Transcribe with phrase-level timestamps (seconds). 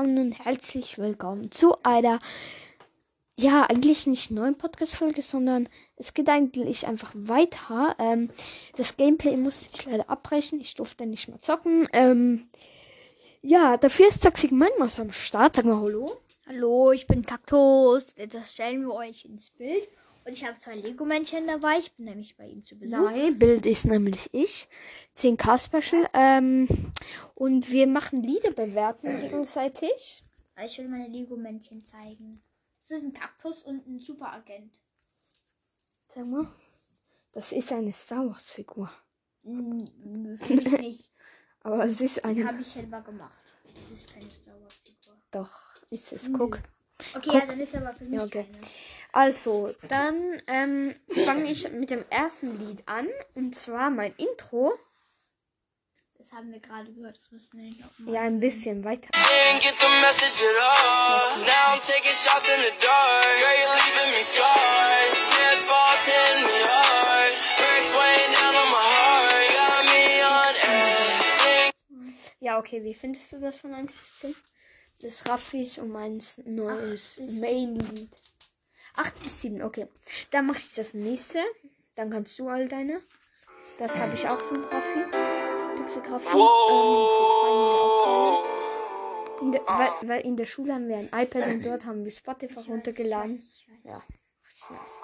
[0.00, 2.20] zusammen und herzlich willkommen zu einer,
[3.36, 7.96] ja, eigentlich nicht neuen Podcast-Folge, sondern es geht eigentlich einfach weiter.
[7.98, 8.30] Ähm,
[8.76, 10.58] das Gameplay musste ich leider abbrechen.
[10.60, 11.86] Ich durfte nicht mehr zocken.
[11.92, 12.46] Ähm,
[13.42, 15.56] ja, dafür ist Toxic Mindmas am Start.
[15.56, 16.10] Sag mal Hallo.
[16.46, 18.14] Hallo, ich bin Kaktus.
[18.14, 19.86] Das stellen wir euch ins Bild.
[20.30, 21.80] Und ich habe zwei Lego-Männchen dabei.
[21.80, 22.96] Ich bin nämlich bei ihm zu Besuch.
[22.96, 24.68] Nein, Bild ist nämlich ich.
[25.16, 26.08] 10k Special.
[26.14, 26.68] Ähm,
[27.34, 30.22] und wir machen Lieder bewerten gegenseitig.
[30.64, 32.40] Ich will meine Lego-Männchen zeigen.
[32.78, 34.72] Das ist ein Kaktus und ein Superagent.
[36.06, 36.46] Sag mal.
[37.32, 38.88] Das ist eine Star Wars Figur.
[39.42, 39.84] Finde
[40.46, 41.12] ich nicht.
[41.64, 42.46] Aber es ist eine.
[42.46, 43.42] habe ich selber gemacht.
[43.64, 45.16] Das ist keine Star Wars-Figur.
[45.32, 45.50] Doch,
[45.90, 46.32] ist es.
[46.32, 46.60] Guck.
[47.14, 47.34] Okay, Guck.
[47.34, 48.44] ja, dann ist aber für mich Ja, okay.
[48.50, 48.60] keine.
[49.12, 50.94] Also, dann ähm,
[51.24, 53.08] fange ich mit dem ersten Lied an.
[53.34, 54.72] Und zwar mein Intro.
[56.16, 57.16] Das haben wir gerade gehört.
[57.16, 59.08] Das müssen wir nicht auf Ja, ein bisschen weiter.
[72.38, 74.34] Ja, okay, wie findest du das von 1 bis 10?
[75.02, 78.10] Das Raffis und meins neues Main-Lied.
[78.96, 79.88] 8 bis 7, okay.
[80.30, 81.38] Dann mache ich das nächste.
[81.94, 83.00] Dann kannst du all deine.
[83.78, 85.04] Das habe ich auch von Raffi.
[85.76, 86.26] Toxic Raffi.
[86.28, 88.60] Ähm, das fallen mir auch keine.
[89.40, 92.12] in der, weil, weil in der Schule haben wir ein iPad und dort haben wir
[92.12, 93.48] Spotify runtergeladen.
[93.84, 94.02] Ja,
[94.44, 95.00] das ist nice.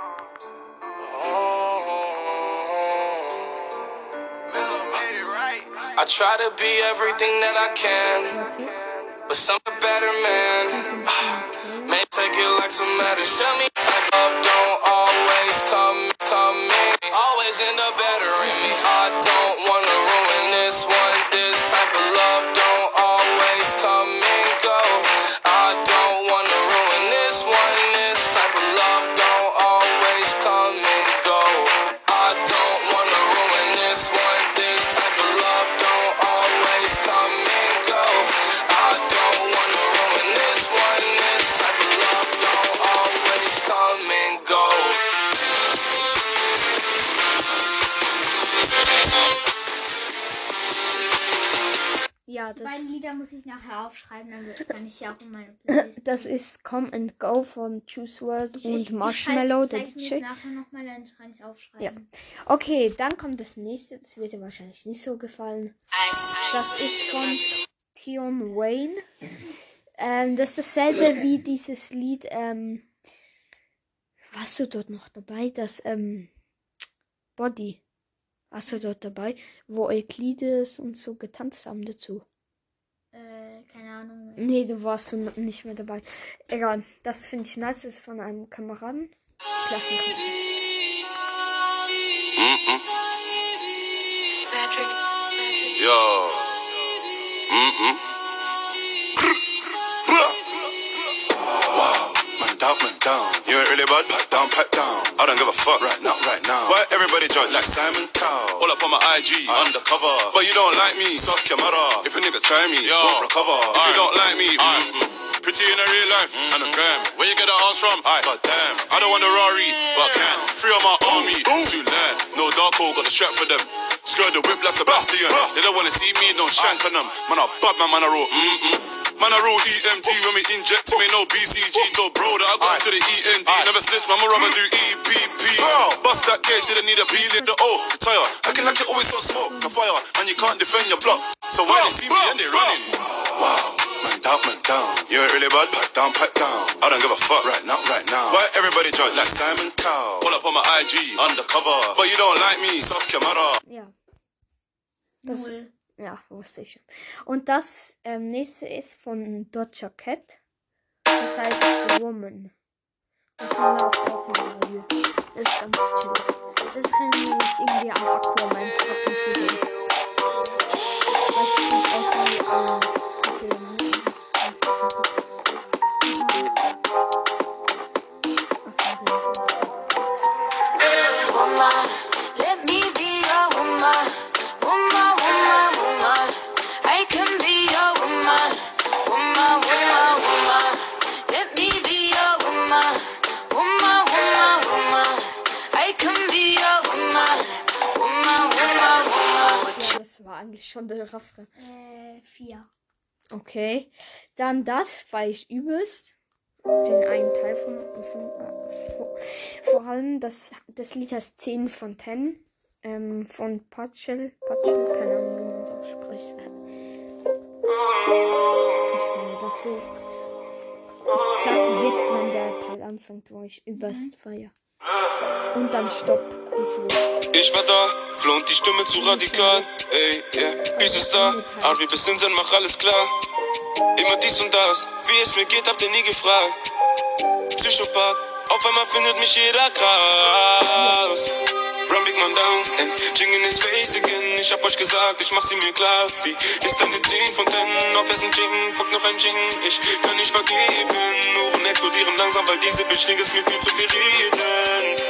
[5.98, 8.85] I try to be everything that I can.
[9.28, 10.64] But some a better man.
[11.90, 13.46] May take it like some medicine.
[13.46, 17.10] Tell me type of don't always come, come in.
[17.10, 18.72] Always end up bettering me.
[18.74, 21.15] I don't wanna ruin this one.
[52.56, 55.52] Die das, beiden Lieder muss ich nachher aufschreiben, dann kann ich sie auch in meine
[55.64, 56.00] Playlist.
[56.06, 60.08] das ist Come and Go von Juice WRLD Ich- und ich- Marshmallow, ich der DJ.
[60.08, 61.84] das nachher nochmal, dann kann ich aufschreiben.
[61.84, 61.92] Ja.
[62.46, 63.98] Okay, dann kommt das nächste.
[63.98, 65.74] Das wird dir wahrscheinlich nicht so gefallen.
[66.52, 67.36] Das ist von
[67.94, 68.94] Tion Wayne.
[69.98, 72.26] Ähm, das ist dasselbe wie dieses Lied.
[72.30, 72.82] Ähm,
[74.32, 75.50] warst du dort noch dabei?
[75.50, 76.28] Das ähm,
[77.36, 77.82] Body.
[78.50, 79.34] Warst du dort dabei?
[79.66, 82.22] Wo Euclides und so getanzt haben dazu.
[83.96, 84.34] Ahnung.
[84.36, 86.00] Nee, du warst so nicht mehr dabei.
[86.48, 87.82] Egal, das finde ich nice.
[87.82, 89.10] Das ist von einem Kameraden.
[89.38, 90.16] Klassenkamerad.
[95.78, 96.00] Yo.
[97.50, 98.15] Mm-mm.
[102.56, 103.28] Man down, man down.
[103.44, 104.08] You ain't really bad.
[104.08, 104.96] Pack down, pack down.
[105.20, 106.72] I don't give a fuck right now, right now.
[106.72, 108.56] Why everybody joint like Simon Cow?
[108.56, 110.32] All up on my IG, undercover.
[110.32, 112.08] But you don't like me, suck your mother.
[112.08, 112.96] If a nigga try me, Yo.
[112.96, 113.60] won't recover.
[113.76, 115.04] If you don't like me, mm-mm.
[115.44, 116.88] Pretty in a real life and the gram.
[117.04, 117.20] Mm-hmm.
[117.20, 118.00] Where you get the ass from?
[118.00, 118.74] God damn.
[118.88, 119.68] I don't want a Rari,
[120.00, 120.36] but I can.
[120.56, 122.16] Free on my army, too land.
[122.40, 123.60] No dark hole, got the strap for them.
[124.08, 125.28] Skirt the whip like Sebastian.
[125.52, 127.04] They don't wanna see me, no shank on them.
[127.28, 128.24] Man, I bad man, man, I roll.
[128.24, 128.95] Mm-mm.
[129.16, 132.84] Man, I roll EMT when we inject me, no BCG, no bro that I got
[132.84, 133.48] to the END.
[133.48, 135.42] Never snitch, man, I'ma rather do EPP.
[136.04, 137.68] Bust that case, you don't need a B, lit the O.
[137.88, 141.24] Retire, acting like you always got smoke, a fire, and you can't defend your block.
[141.48, 142.82] So why they see me and they running?
[143.40, 144.84] Wow, man down, man down.
[145.08, 146.84] You ain't really bad, pack down, pack down.
[146.84, 148.36] I don't give a fuck right now, right now.
[148.36, 150.20] Why everybody joint like Simon Cow?
[150.20, 151.96] Pull up on my IG, undercover.
[151.96, 153.64] But you don't like me, suck your mother.
[153.64, 153.88] Ja.
[155.24, 155.75] Das, Null.
[155.98, 156.82] Ja, wusste ich schon.
[157.24, 160.40] Und das ähm, nächste ist von Doja Cat.
[161.04, 162.50] Das heißt The Woman.
[163.38, 164.84] Das auf auch im Radio.
[165.34, 166.12] Das ist ganz chill.
[166.74, 168.56] Das erinnert mich irgendwie an Aquaman.
[168.56, 169.46] Ab und zu so.
[171.34, 173.95] Das sieht aus wie ähm,
[200.66, 201.46] eigentlich schon der Refrain.
[201.56, 202.64] Äh, vier.
[203.32, 203.90] Okay.
[204.36, 206.16] Dann das war ich übelst.
[206.64, 209.16] Den einen Teil von, von äh, vor,
[209.62, 212.44] vor allem das, das Lied heißt 10 von 10
[212.82, 214.32] ähm, von Patchel.
[214.40, 216.36] Patchel, keine Ahnung, wie man es ausspricht.
[216.38, 216.44] Ich
[219.12, 219.80] finde das so.
[221.14, 221.54] Ich sag
[221.84, 224.50] jetzt, wenn der Teil anfängt, wo ich übelst feier.
[225.54, 226.20] Und dann Stopp.
[227.32, 229.64] Ich war da, Flo und die Stimme zu radikal.
[229.90, 231.34] Ey, yeah, Peace ist da.
[231.64, 233.06] Arby bis Inseln, mach alles klar.
[233.96, 234.86] Immer dies und das.
[235.08, 236.72] Wie es mir geht, habt ihr nie gefragt.
[237.58, 238.16] Psychopath,
[238.50, 241.32] auf einmal findet mich jeder krass.
[241.90, 244.34] Run Big Man down and Jing in his face again.
[244.40, 246.06] Ich hab euch gesagt, ich mach sie mir klar.
[246.08, 246.36] Sie
[246.66, 247.96] ist eine 10 von 10.
[247.96, 249.36] Auf Essen Jing, guck noch ein Jing.
[249.66, 250.96] Ich kann nicht vergeben.
[251.52, 255.05] Uhren explodieren langsam, weil diese Bitch ist mir viel zu viel reden.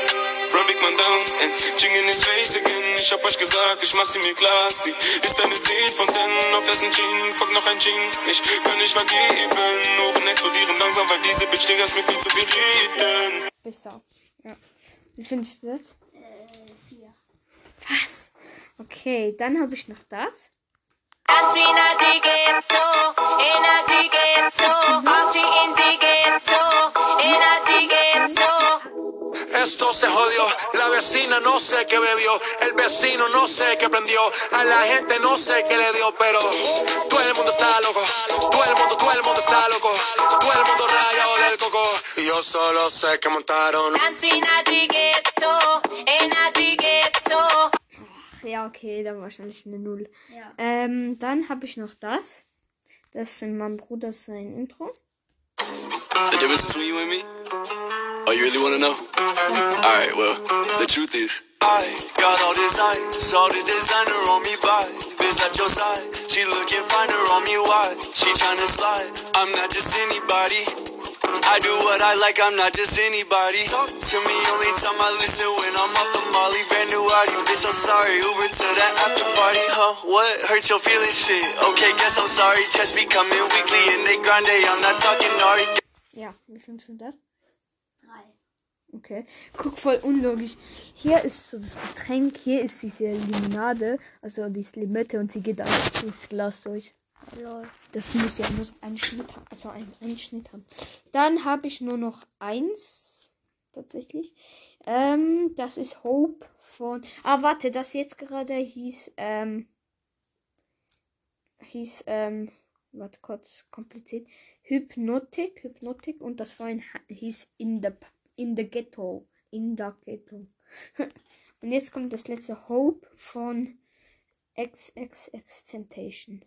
[0.52, 2.94] Run Big Man down and Jing in his face again.
[2.96, 4.70] Ich hab euch gesagt, ich mach sie mir klar.
[4.70, 5.62] Sie ist eine 10
[5.96, 6.54] von 10.
[6.54, 8.02] Auf Essen Jing, guck noch ein Jing.
[8.30, 9.58] Ich kann nicht vergeben.
[10.06, 13.48] Uhren explodieren langsam, weil diese Bitch ist mir viel zu viel reden.
[13.62, 14.02] Bis auf.
[14.44, 14.56] Ja.
[15.16, 15.96] Wie findest du das?
[16.12, 17.12] Äh, vier.
[17.88, 18.34] Was?
[18.78, 20.50] Okay, dann habe ich noch das.
[21.28, 21.86] Antina
[29.62, 34.20] Esto se jodió, la vecina no sé qué bebió, el vecino no sé qué prendió,
[34.52, 36.40] a la gente no sé qué le dio, pero
[37.08, 38.02] todo el mundo está loco,
[38.50, 39.90] todo el mundo, todo el mundo está loco,
[40.40, 41.82] todo el mundo rayado del coco,
[42.16, 43.94] y yo solo sé que montaron.
[48.46, 50.08] Ja, okay, dann wahrscheinlich eine Null.
[50.28, 50.52] Ja.
[50.56, 52.46] Ähm, dann habe ich noch das.
[53.10, 54.94] Das ist mein Bruder sein Intro.
[55.58, 57.22] The difference between you and me?
[57.24, 58.92] Oh, you really wanna know?
[58.92, 60.36] Alright, well,
[60.78, 61.40] the truth is.
[61.62, 61.80] I
[62.18, 64.82] got all this ice, all this designer on me by.
[65.16, 67.96] Bitch left your side, she looking finer on me, why?
[68.12, 70.95] She tryna slide, I'm not just anybody.
[71.46, 73.64] I do what I like, I'm not just anybody.
[73.66, 76.62] Talk to me only time I listen when I'm off the molly.
[76.68, 78.16] Brand new Audi, bitch, I'm sorry.
[78.18, 79.94] Uber to that after party, huh?
[80.06, 80.34] What?
[80.48, 81.44] Hurt your feelings, shit.
[81.72, 82.62] Okay, guess I'm sorry.
[82.70, 84.54] Chest be coming weekly and they grande.
[84.66, 85.66] I'm not talking Nari.
[86.12, 87.18] Ja, wie findest du das?
[88.96, 89.24] Okay.
[89.56, 90.56] Guck, voll unlogisch.
[90.94, 95.60] Hier ist so das Getränk, hier ist diese Limonade, also diese Limette und sie geht
[95.60, 96.94] einfach durchs Glas durch.
[97.92, 100.64] Das muss ja nur einen Schnitt haben, also einen, einen Schnitt haben.
[101.12, 103.32] Dann habe ich nur noch eins,
[103.72, 104.34] tatsächlich.
[104.86, 107.04] Ähm, das ist Hope von.
[107.22, 109.68] Ah, warte, das jetzt gerade hieß, ähm,
[111.60, 112.50] hieß, ähm,
[112.92, 114.26] warte kurz, kompliziert.
[114.62, 117.90] Hypnotik, Hypnotik und das vorhin hieß in the,
[118.36, 119.28] in the Ghetto.
[119.50, 120.46] In the Ghetto.
[121.60, 123.78] und jetzt kommt das letzte Hope von
[124.58, 126.44] XXX Temptation.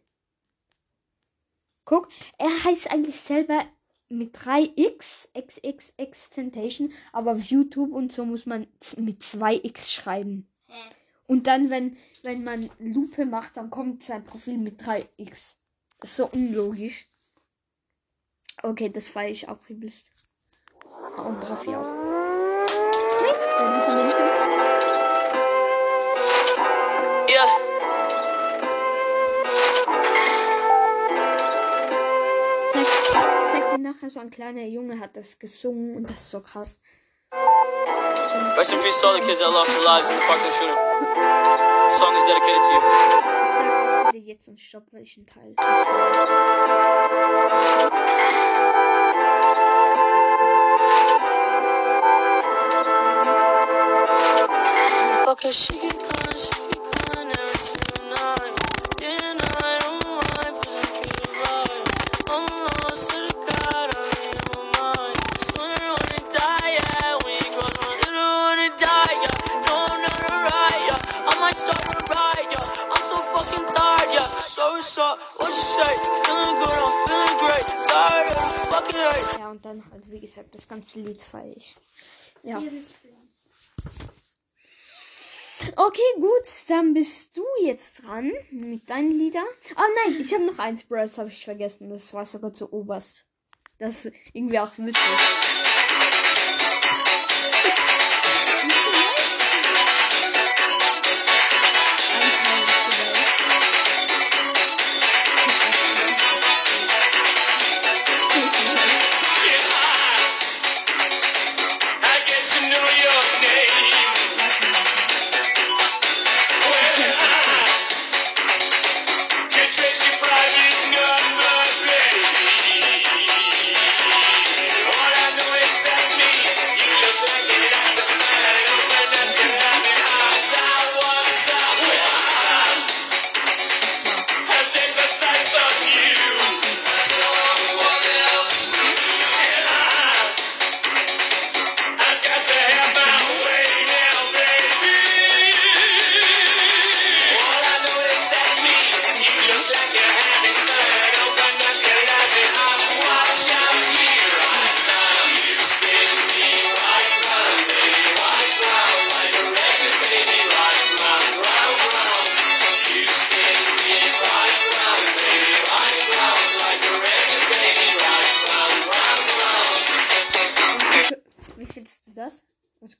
[1.89, 2.07] Guck,
[2.37, 3.65] er heißt eigentlich selber
[4.09, 10.47] mit 3x XXX Temptation, aber auf YouTube und so muss man mit 2x schreiben.
[10.67, 10.89] Hä?
[11.25, 15.55] Und dann, wenn, wenn man Lupe macht, dann kommt sein Profil mit 3x.
[15.99, 17.07] Das ist so unlogisch.
[18.61, 20.11] Okay, das feiere ich auch übelst.
[21.17, 21.95] Und Raffi auch.
[23.23, 24.88] Nee, der
[33.81, 36.79] nachher, so ein kleiner Junge hat das gesungen und das ist so krass.
[38.57, 40.75] Rest in peace to all the kids that lost their lives in the Parkland shooting.
[41.89, 42.81] The song is dedicated to you.
[43.43, 45.55] Ich sag wieder jetzt und stopp, welchen Teil.
[55.27, 56.18] Okay, she
[79.39, 81.75] Ja, und dann halt, wie gesagt, das ganze Lied feiere ich.
[82.43, 82.61] Ja.
[85.75, 89.45] Okay, gut, dann bist du jetzt dran mit deinen Liedern.
[89.75, 91.89] Oh nein, ich habe noch eins, Bro, das habe ich vergessen.
[91.89, 93.25] Das war sogar zu oberst.
[93.77, 95.78] Das ist irgendwie auch witzig.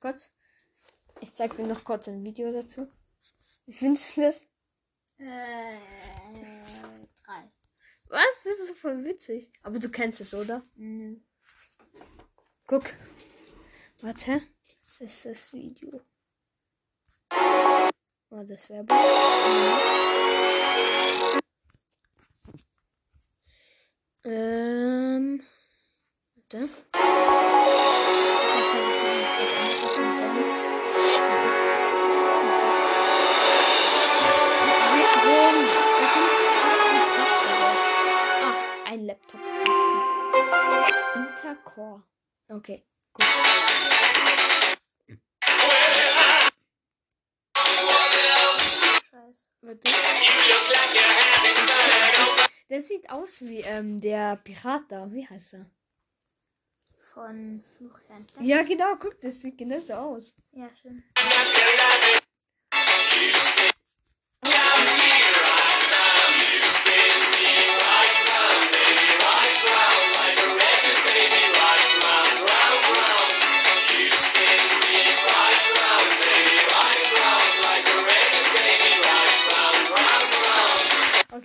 [0.09, 0.33] Kurz.
[1.21, 2.87] Ich zeig dir noch kurz ein Video dazu.
[3.65, 4.41] Wie findest du das?
[5.17, 5.77] Äh,
[7.23, 7.51] drei.
[8.05, 8.43] Was?
[8.43, 9.51] Das ist so voll witzig.
[9.61, 10.63] Aber du kennst es, oder?
[10.75, 11.17] Nö.
[12.65, 12.85] Guck.
[14.01, 14.41] Warte.
[14.81, 16.01] Das ist das Video.
[18.31, 18.97] Oh, das Werbung.
[24.23, 25.43] Ähm.
[26.35, 26.69] Warte.
[39.09, 39.41] Laptop.
[41.15, 42.03] Intercore.
[42.47, 43.25] Okay, gut.
[49.09, 49.47] Scheiße.
[52.69, 55.11] Der sieht aus wie ähm, der Pirat da.
[55.11, 55.65] Wie heißt er?
[57.15, 58.43] Von Fluchländler.
[58.43, 60.35] Ja, genau, guck, das sieht genau so aus.
[60.51, 61.03] Ja, schön.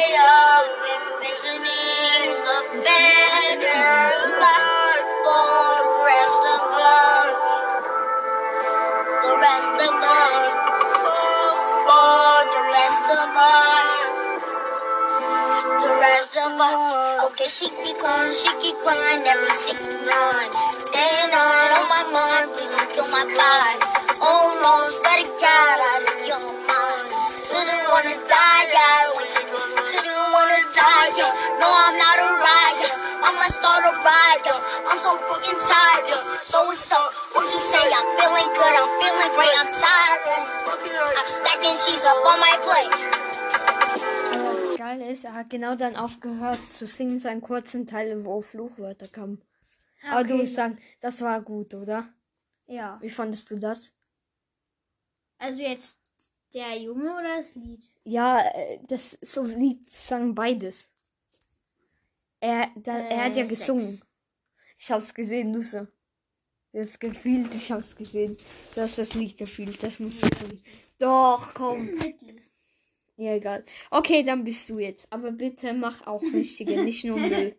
[16.56, 17.24] us.
[17.28, 20.50] Okay, she keep crying, she keep crying every single night.
[20.88, 23.80] Day and night on my mind, please don't kill my vibe.
[24.24, 27.06] Oh no, swear to God, out of your mind.
[27.36, 29.12] Shouldn't wanna die, yeah.
[29.92, 31.32] Shouldn't wanna die, yeah.
[31.60, 32.94] No, I'm not a riot.
[33.24, 34.46] I'ma start a riot.
[34.88, 36.22] I'm so fucking tired.
[36.44, 37.12] So what's up?
[37.36, 37.84] What you say?
[37.92, 40.22] I'm feeling good, I'm feeling great, I'm tired.
[41.12, 43.37] I'm stacking cheese up on my plate.
[44.88, 49.42] Geil ist, er hat genau dann aufgehört zu singen, seinen kurzen Teil, wo Fluchwörter kamen.
[50.10, 50.42] Aber du Okay.
[50.42, 52.08] musst sagen, das war gut, oder?
[52.66, 52.98] Ja.
[53.02, 53.92] Wie fandest du das?
[55.38, 55.98] Also jetzt
[56.54, 57.84] der Junge oder das Lied?
[58.04, 60.88] Ja, äh, das so wie sagen beides.
[62.40, 63.92] Er, da, er hat ja Äh, gesungen.
[63.92, 64.06] sechs.
[64.78, 65.86] Ich hab's gesehen, du so.
[66.72, 68.38] Du hast gefühlt, ich hab's gesehen.
[68.74, 70.62] Du hast das nicht gefühlt, das musst du tun.
[70.98, 71.90] Doch, komm.
[73.20, 73.64] Ja, egal.
[73.90, 75.12] Okay, dann bist du jetzt.
[75.12, 77.56] Aber bitte mach auch richtige, nicht nur Müll.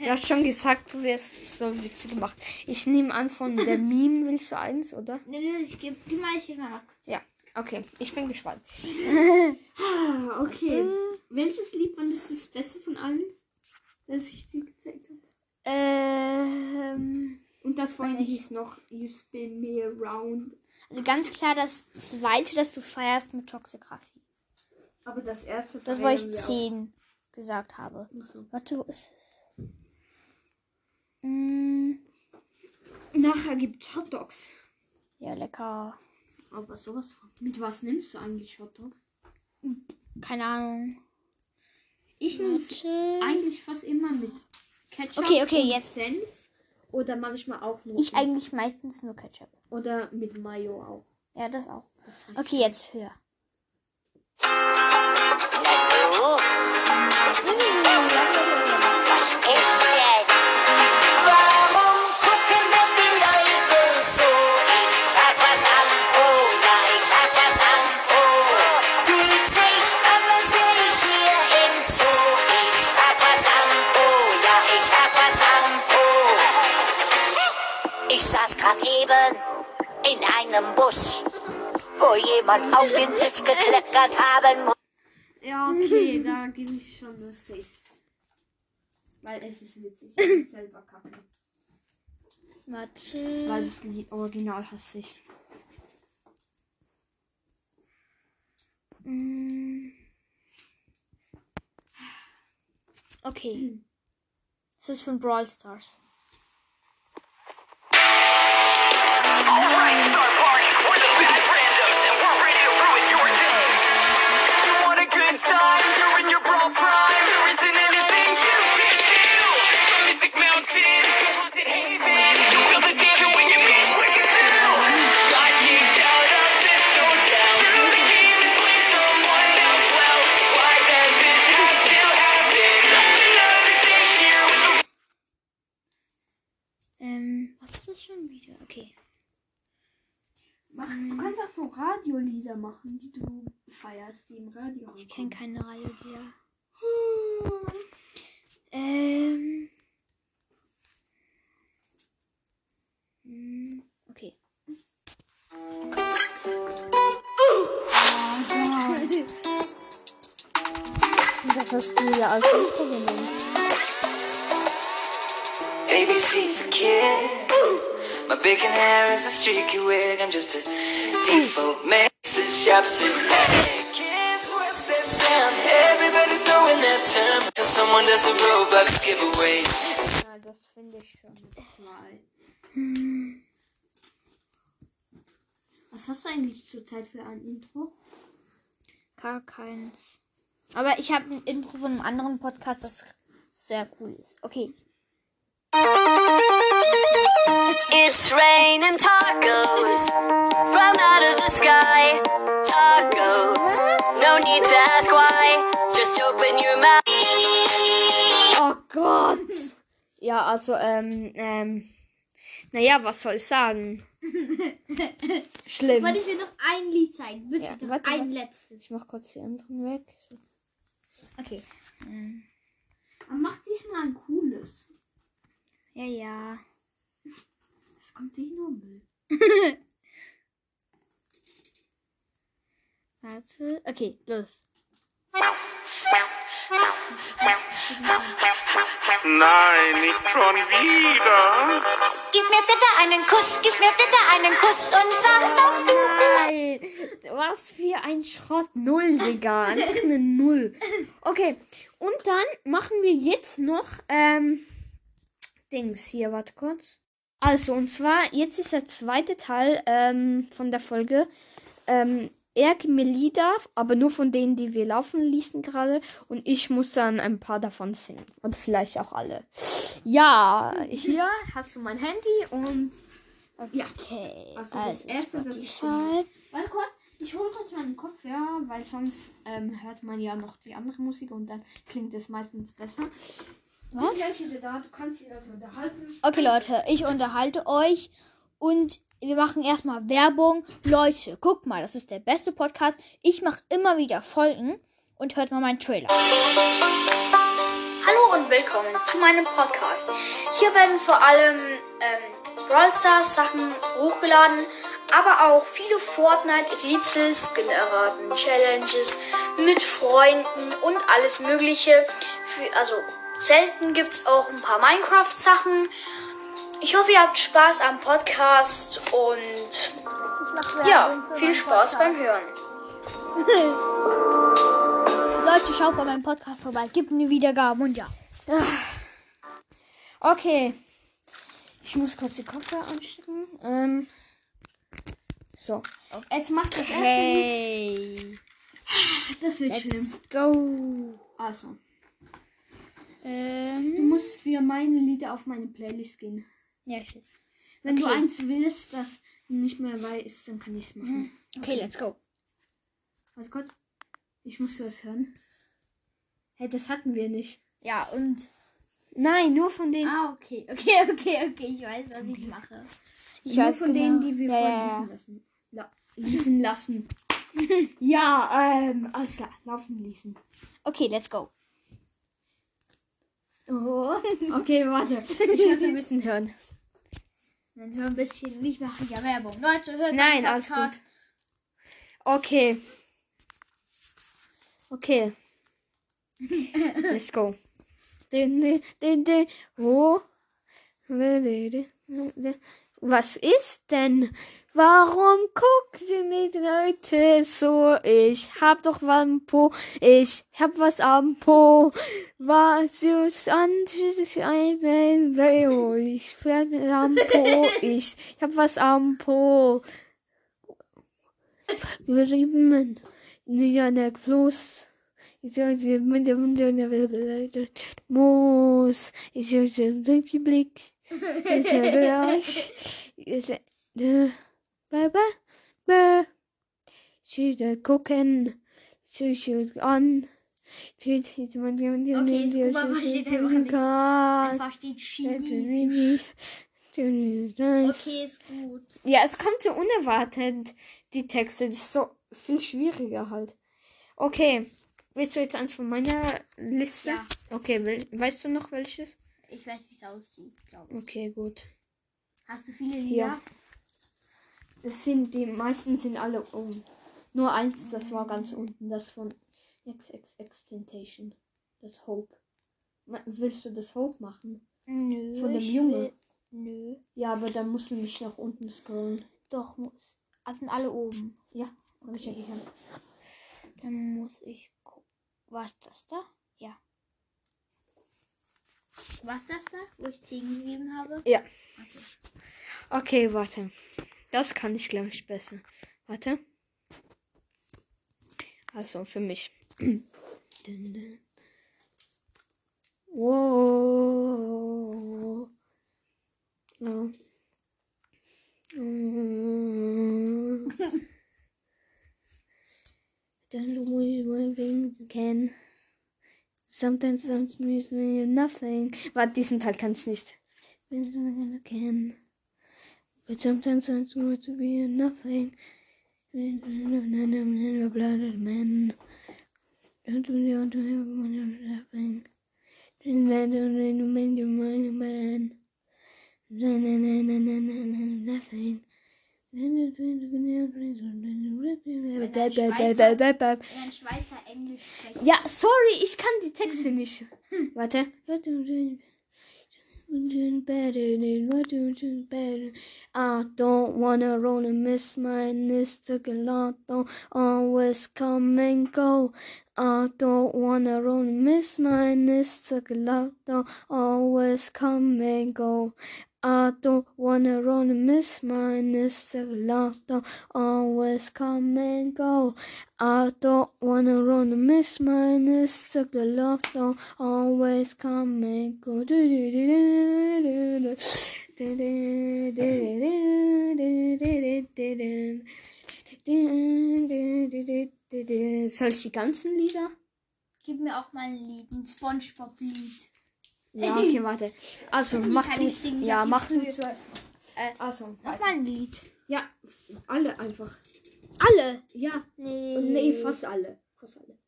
[0.00, 2.36] Du hast schon gesagt, du wirst so Witze gemacht.
[2.66, 5.20] Ich nehme an, von der Meme willst du eins, oder?
[5.26, 6.82] Nee, nee, ich gebe die mal ich mal.
[7.06, 7.22] Ja,
[7.54, 7.82] okay.
[8.00, 8.62] Ich bin gespannt.
[10.40, 10.84] Okay.
[11.30, 13.22] Welches Lied fandest du das Beste von allen,
[14.06, 15.20] das ich dir gezeigt habe?
[15.64, 20.56] Ähm, Und das vorhin hieß noch You Spin Me Around.
[20.90, 24.13] also ganz klar das zweite, das du feierst mit Toxografie.
[25.04, 26.42] Aber das erste Das, wo ich wir auch.
[26.42, 26.92] 10
[27.32, 28.08] gesagt habe.
[28.32, 28.44] So.
[28.50, 29.42] Warte, wo ist es?
[31.22, 31.92] Mm,
[33.14, 34.50] Nachher gibt Hot Dogs.
[35.18, 35.96] ja, lecker.
[36.50, 37.18] Aber sowas.
[37.40, 38.92] Mit was nimmst du eigentlich Hot Dog?
[40.20, 40.96] Keine Ahnung.
[42.18, 42.56] Ich nehme
[43.22, 44.32] eigentlich fast immer mit
[44.90, 45.94] Ketchup Okay, okay, und jetzt.
[45.94, 46.28] Senf.
[46.92, 47.98] Oder manchmal auch nur.
[47.98, 49.48] Ich mit- eigentlich meistens nur Ketchup.
[49.70, 51.04] Oder mit Mayo auch.
[51.34, 51.84] Ja, das auch.
[52.36, 53.10] Okay, jetzt höher.
[80.54, 81.22] Einem Bus.
[81.98, 84.74] wo jemand auf den Sitz gekleckert haben muss.
[85.40, 88.02] Ja, okay, da gebe ich schon eine 6.
[89.22, 90.10] Weil es ist witzig.
[90.10, 91.10] Ich bin selber kacke.
[92.66, 93.48] Warte.
[93.48, 95.16] Weil das Lied Original hasse ich.
[99.04, 99.90] Mm.
[103.22, 103.78] Okay.
[104.80, 105.96] Das ist von Brawl Stars.
[107.92, 110.34] Ähm,
[137.64, 138.54] was ist das schon wieder?
[138.62, 138.94] Okay.
[140.86, 145.30] Mach, du kannst auch so Radiolieder machen, die du feierst, die im Radio Ich kenne
[145.30, 146.20] keine Reihe hier.
[148.70, 149.70] Ähm.
[153.24, 154.36] Hm, Okay.
[161.56, 162.44] Das hast du ja als
[168.44, 170.20] bacon hair is a streaky wig.
[170.20, 170.60] I'm just a
[171.24, 172.64] default Mrs.
[172.64, 175.54] Shops and hey, kids, what's that sound?
[175.88, 179.64] Everybody's throwing that term till someone does a Robux giveaway.
[180.28, 181.34] Ja, das finde ich schon.
[181.36, 182.20] Zwei.
[185.90, 187.92] Was hast du eigentlich zurzeit für ein Intro?
[189.22, 190.20] Gar keins.
[190.74, 193.04] Aber ich habe ein Intro von einem anderen Podcast, das
[193.54, 194.36] sehr cool ist.
[194.42, 194.74] Okay.
[197.96, 200.02] It's raining tacos
[200.72, 202.20] from out of the sky.
[202.70, 203.68] Tacos,
[204.22, 205.90] no need to ask why.
[205.94, 207.02] Just open your mouth.
[208.66, 209.38] Oh Gott!
[210.20, 211.90] Ja, also, ähm, ähm.
[212.72, 214.02] Naja, was soll ich sagen?
[215.66, 216.02] Schlimm.
[216.02, 217.46] Wollte ich mir noch ein Lied zeigen?
[217.50, 218.34] Willst Ja, du noch warte, ein warte.
[218.34, 218.80] letztes?
[218.82, 220.02] Ich mach kurz die anderen weg.
[220.28, 220.36] So.
[221.38, 221.62] Okay.
[223.28, 224.88] Aber mach diesmal ein cooles.
[225.94, 226.58] Ja, ja.
[228.14, 229.02] Kommt nicht nur Müll.
[233.22, 233.82] Warte.
[233.84, 234.62] Okay, los.
[239.24, 241.82] Nein, nicht schon wieder.
[242.30, 245.94] Gib mir bitte einen Kuss, gib mir bitte einen Kuss und sag doch du.
[246.36, 246.80] Nein!
[247.36, 248.68] Was für ein Schrott.
[248.74, 249.64] Null, Digga.
[249.66, 250.74] Einfach eine Null.
[251.22, 251.56] Okay.
[251.98, 254.64] Und dann machen wir jetzt noch, ähm,
[255.72, 257.00] Dings hier, warte kurz.
[257.44, 261.28] Also, und zwar, jetzt ist der zweite Teil, ähm, von der Folge.
[261.86, 266.00] Ähm, er gibt mir Lieder, aber nur von denen, die wir laufen ließen gerade.
[266.28, 268.24] Und ich muss dann ein paar davon singen.
[268.40, 269.44] Und vielleicht auch alle.
[270.04, 272.92] Ja, hier hast du mein Handy und.
[273.72, 273.84] Ja.
[273.94, 274.54] Okay.
[274.56, 275.82] Also das erste, das ich.
[275.82, 276.86] Warte kurz,
[277.18, 281.30] ich hole kurz meinen Kopfhörer, weil sonst ähm, hört man ja noch die andere Musik
[281.30, 283.02] und dann klingt es meistens besser.
[283.94, 284.16] Was?
[286.22, 288.10] Okay, Leute, ich unterhalte euch
[288.58, 290.64] und wir machen erstmal Werbung.
[290.82, 292.98] Leute, guckt mal, das ist der beste Podcast.
[293.22, 294.80] Ich mache immer wieder Folgen
[295.14, 296.08] und hört mal meinen Trailer.
[296.08, 300.08] Hallo und willkommen zu meinem Podcast.
[300.58, 301.60] Hier werden vor allem
[302.00, 304.58] ähm, Brawl Stars Sachen hochgeladen,
[305.16, 309.18] aber auch viele Fortnite-Rätsel, Skin-Erraten, Challenges
[309.64, 312.04] mit Freunden und alles Mögliche.
[312.44, 312.94] Für, also
[313.38, 315.88] selten gibt es auch ein paar Minecraft-Sachen.
[316.80, 319.92] Ich hoffe, ihr habt Spaß am Podcast und
[320.86, 322.42] ja, viel Spaß beim Hören.
[325.44, 326.88] Leute, schaut bei meinem Podcast vorbei.
[326.92, 328.06] Gebt mir Wiedergaben und ja.
[330.20, 330.74] Okay.
[331.82, 333.46] Ich muss kurz die Kopfhörer anstecken.
[333.62, 334.08] Ähm.
[335.56, 335.82] So.
[336.30, 338.16] Jetzt macht das erste Hey.
[338.16, 338.40] Lied.
[339.42, 339.92] Das wird schlimm.
[339.92, 341.20] Let's go.
[341.38, 341.76] Also,
[343.24, 346.44] Ähm, du musst für meine Lieder auf meine Playlist gehen.
[346.84, 347.24] ja, shit.
[347.82, 348.14] Wenn du Okay.
[348.16, 351.30] eins willst, das nicht mehr weiß, dann kann ich es machen.
[351.58, 352.16] Okay, let's go.
[353.34, 353.70] Warte kurz.
[354.42, 355.34] Ich muss das hören.
[356.54, 357.60] Hey, das hatten wir nicht.
[357.80, 358.38] Ja, und.
[359.16, 360.08] Nein, nur von denen.
[360.08, 361.76] Ah, okay, okay, okay, okay.
[361.78, 362.84] Ich weiß, was ich mache.
[363.42, 364.04] Ich nur weiß von genau.
[364.04, 365.44] denen, die wir Ja, vorhin liefen lassen.
[365.72, 367.08] La liefen lassen.
[368.00, 369.50] ja, ähm, alles klar.
[369.64, 370.34] Laufen ließen.
[370.84, 371.50] Okay, let's go.
[373.68, 374.16] Oh.
[374.52, 375.24] Okay, warte.
[375.26, 376.54] Ich muss ein bisschen hören.
[377.74, 378.64] Dann hör ein bisschen.
[378.64, 379.60] Ich mache ja Werbung.
[379.60, 381.00] Leute, hört Nein, alles Podcast.
[382.24, 382.80] Okay.
[384.90, 385.32] Okay.
[386.40, 387.54] Let's go.
[388.30, 389.46] Din, din, din, din.
[389.76, 390.22] Wo?
[393.00, 394.30] Was ist denn?
[394.76, 397.96] Warum guckt sie mich Leute so?
[398.02, 399.72] Ich hab doch was am Po.
[400.00, 401.92] Ich hab was am Po.
[402.38, 403.70] Was ist an?
[403.86, 404.82] Ich hab
[405.36, 405.68] was
[406.90, 407.66] am Po.
[407.82, 409.82] Ich hab was am Po.
[412.06, 412.98] Gerieben.
[413.46, 414.88] Ja, der Fluss.
[415.42, 416.54] Ich soll sie mit dem
[418.08, 419.12] Moos.
[419.34, 420.93] Ich soll sie durch die Blick.
[422.38, 422.72] Ich.
[425.86, 426.26] Bye.
[427.22, 428.60] Sie soll gucken.
[429.12, 430.26] Schaut an.
[432.22, 433.72] Okay, Scuba versteht einfach nichts.
[433.74, 436.22] Er versteht Chinesisch.
[438.06, 438.82] Okay, ist gut.
[439.04, 440.74] Ja, es kommt so unerwartet,
[441.12, 441.68] die Texte.
[441.68, 443.54] Das ist so viel schwieriger halt.
[444.16, 444.70] Okay.
[445.16, 447.10] Willst du jetzt eins von meiner Liste?
[447.10, 447.26] Ja.
[447.50, 449.16] Okay, wel- weißt du noch welches?
[449.54, 450.98] Ich weiß, wie es aussieht, glaube ich.
[450.98, 451.62] Okay, gut.
[452.46, 453.04] Hast du viele Ja.
[453.04, 453.40] Lieder?
[454.82, 456.84] Das sind die meisten sind alle oben.
[457.32, 459.32] Nur eins, das war ganz unten, das von
[459.88, 461.34] XXX Temptation.
[461.80, 462.36] Das Hope.
[463.06, 464.66] Willst du das Hope machen?
[464.86, 465.36] Nö.
[465.40, 466.12] Von dem Junge?
[466.50, 466.96] Nö.
[467.14, 469.24] Ja, aber dann musst du mich nach unten scrollen.
[469.50, 470.16] Doch, muss.
[470.44, 471.38] Ah, sind alle oben.
[471.52, 471.70] Ja,
[472.06, 472.72] ja gesagt.
[473.82, 475.08] Dann muss ich gucken.
[475.48, 476.20] War das da?
[476.58, 476.78] Ja.
[479.22, 481.22] Was das da, wo ich 10 gegeben habe?
[481.26, 481.42] Ja.
[482.90, 483.70] Okay, warte.
[484.30, 485.58] Das kann ich, glaube ich, besser.
[486.06, 486.38] Warte.
[488.72, 489.50] Also, für mich.
[493.16, 494.34] Wow.
[496.80, 497.08] Ja.
[498.76, 500.68] Mm.
[503.52, 505.54] Don't we want things again.
[506.76, 507.60] Sometimes sometimes
[507.92, 508.92] me nothing.
[509.14, 510.34] Warte, diesen Teil kann ich nicht.
[513.28, 515.52] But sometimes it's more to be nothing.
[516.32, 516.96] Blooded.
[520.04, 521.06] Don't do you to have.
[521.80, 522.24] Don't.
[528.26, 528.80] Nothing.
[533.92, 535.26] Schweizer Englisch sprechen.
[535.26, 537.24] Ja, sorry, ich kann die Texte nicht.
[537.50, 537.70] Hm.
[537.74, 538.06] Warte.
[543.14, 545.68] I don't wanna roll and miss mine.
[545.68, 549.32] This took a lot, don't always come and go.
[549.76, 552.26] I don't wanna roll and miss mine.
[552.26, 555.94] This took a lot, don't always come and go.
[556.46, 558.92] I don't wanna run and miss mine.
[558.92, 562.54] Took a lot, don't always come and go.
[563.00, 565.46] I don't wanna run and miss mine.
[565.90, 569.06] Took a lot, don't always come and go.
[578.68, 579.90] Soll ich die ganzen Lieder?
[580.62, 583.13] Gib mir auch mal ein Lied, ein Spongebob-Lied.
[583.74, 584.52] Ja, okay, warte.
[584.90, 585.66] Also, mach du.
[586.00, 587.08] Ja, mach du zuerst.
[587.56, 589.00] Äh, also, Mach mal ein Lied.
[589.26, 589.48] Ja,
[590.06, 590.76] alle einfach.
[591.38, 591.82] Alle?
[591.92, 592.24] Ja.
[592.36, 592.78] Nee.
[592.78, 593.78] Nee, fast alle.
[593.96, 594.38] Fast alle.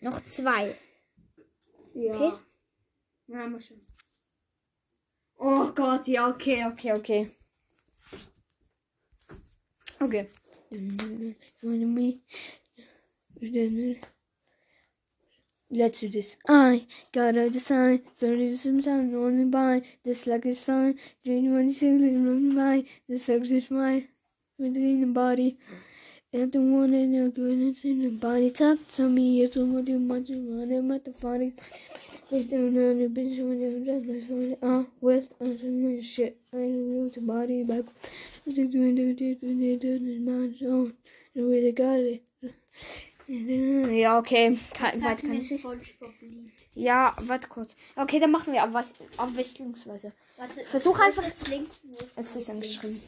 [0.00, 0.76] Noch zwei.
[1.94, 2.14] Ja.
[2.14, 2.32] Okay.
[3.26, 3.80] Ja, mal schon.
[5.36, 7.30] Oh Gott, ja, okay, okay, okay.
[10.00, 10.28] Okay.
[15.72, 16.36] Let's do this.
[16.48, 18.02] I gotta decide.
[18.14, 19.82] So there's some time running by.
[20.02, 20.98] This like a sign.
[21.24, 22.84] Dream when you simply running by.
[23.08, 24.08] This sucks is my
[24.58, 25.58] within the body.
[26.34, 28.50] I don't wanna know goodness in the body.
[28.50, 29.42] Talk to me.
[29.42, 30.30] It's so much much.
[30.30, 31.54] I'm at the body.
[32.32, 34.56] We don't know the bitch when you're just my phone.
[34.62, 36.36] Ah, well, I'm some shit.
[36.52, 37.84] I don't know the body back.
[38.46, 40.94] I think we do this, we did it in my zone.
[41.34, 42.22] And we really got it.
[43.32, 44.58] Ja, okay.
[44.74, 45.64] Kann, mir kann ich nicht.
[46.74, 47.76] Ja, warte kurz.
[47.96, 48.84] Okay, dann machen wir abwe
[49.16, 50.12] abwechslungsweise.
[50.36, 51.22] Warte, Versuch einfach.
[51.24, 51.80] jetzt links,
[52.16, 53.00] Es ist angeschrieben.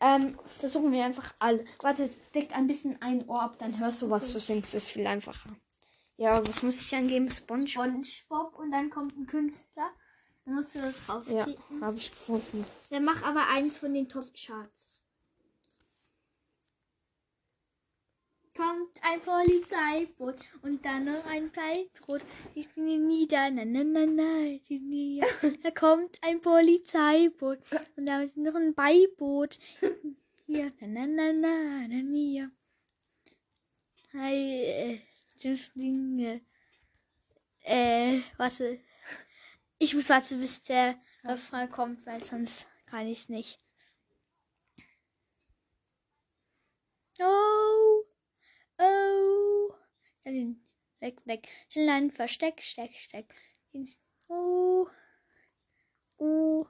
[0.00, 1.64] Ähm, versuchen wir einfach alle.
[1.80, 4.74] Warte, deck ein bisschen ein Ohr ab, dann hörst du, was du singst.
[4.74, 5.50] Das ist viel einfacher.
[6.16, 7.30] Ja, was muss ich angeben?
[7.30, 7.68] Sponge?
[7.68, 9.90] Spongebob und dann kommt ein Künstler.
[10.44, 11.80] Dann musst du das Ja, draufklicken.
[11.84, 12.64] habe ich gefunden.
[12.90, 14.88] Dann mach aber eins von den Top-Charts.
[18.54, 22.22] Kommt ein Polizeiboot und dann noch ein Pfeilbrot.
[22.54, 25.26] Ich bin hier nieder, na na na na, ich bin hier.
[25.62, 27.60] Da kommt ein Polizeiboot
[27.96, 29.58] und da ist noch ein Beiboot.
[30.44, 32.50] Hier, na na na na, na hier.
[34.12, 35.00] Hi, äh,
[37.64, 38.80] äh, warte.
[39.78, 43.58] Ich muss warten, bis der Refrain kommt, weil sonst kann ich es nicht.
[47.18, 48.11] Oh.
[51.02, 51.48] Weg, weg.
[51.68, 53.26] Schneller versteck, steck, steck.
[54.28, 54.86] Oh,
[56.18, 56.64] oh.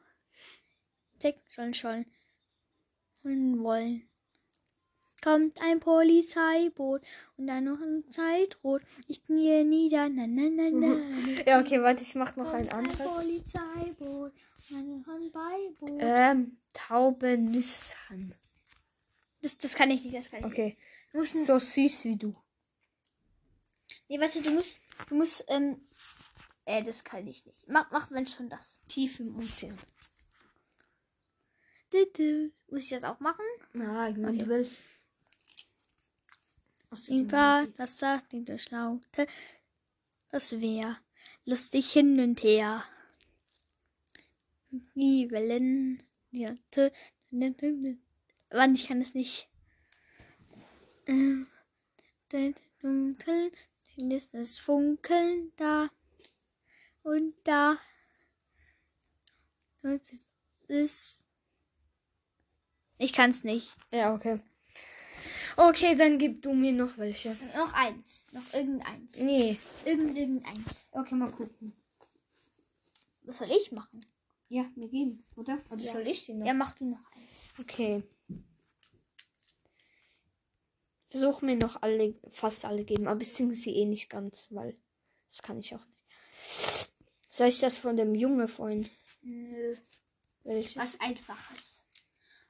[1.18, 2.06] Steck, schon, schon.
[3.22, 4.08] Und wollen.
[5.22, 7.02] Kommt ein Polizeiboot
[7.36, 8.80] und dann noch ein Zeitrot.
[9.06, 10.08] Ich knie nieder.
[10.08, 10.96] Na, na, na, na.
[11.46, 13.06] Ja, okay, warte, ich mach noch ein Kommt ein anderes.
[13.06, 15.98] Polizeiboot und dann noch ein Beiboot.
[16.00, 18.34] Ähm, Taube Nüsschen.
[19.42, 20.64] Das, das kann ich nicht, das kann ich Okay.
[20.64, 21.14] nicht.
[21.14, 22.32] Musst, So süß wie du.
[24.12, 25.80] Nee, warte, du musst, du musst, ähm,
[26.66, 27.66] äh, das kann ich nicht.
[27.66, 28.78] Mach, mach wenn schon das.
[28.86, 29.76] Tief im Ozean.
[32.68, 33.44] Muss ich das auch machen?
[33.72, 34.38] Na, wenn Okay.
[34.38, 34.80] du willst.
[37.08, 39.26] Irgendwann, das sagt die Durchlaute.
[40.30, 40.98] Das wär
[41.46, 42.84] lustig hin und her.
[44.94, 46.92] Die Wellen, die Tö-
[48.50, 49.48] Wann, ich kann es nicht.
[51.06, 51.46] Ähm,
[53.96, 55.90] dann ist das Funkeln da
[57.02, 57.78] und da.
[59.82, 60.00] Und
[60.68, 61.26] ist.
[62.98, 63.74] Ich kann es nicht.
[63.92, 64.40] Ja, okay.
[65.56, 67.36] Okay, dann gib du mir noch welche.
[67.56, 68.26] Noch eins.
[68.32, 69.18] Noch irgendeins.
[69.18, 69.58] Nee.
[69.84, 70.88] Irgend, irgendeins.
[70.92, 71.72] Okay, mal gucken.
[73.22, 74.00] Was soll ich machen?
[74.48, 75.58] Ja, mir geben, oder?
[75.70, 75.92] Oder Ja.
[75.92, 76.46] soll ich die noch?
[76.46, 77.60] Ja, mach du noch eins.
[77.60, 78.02] Okay.
[81.12, 84.74] Versuch mir noch alle, fast alle geben, aber ich singe sie eh nicht ganz, weil
[85.28, 86.90] das kann ich auch nicht.
[87.28, 88.88] Soll ich das von dem Junge vorhin?
[89.20, 89.76] Nö.
[90.44, 90.76] Welches?
[90.76, 91.82] Was Einfaches.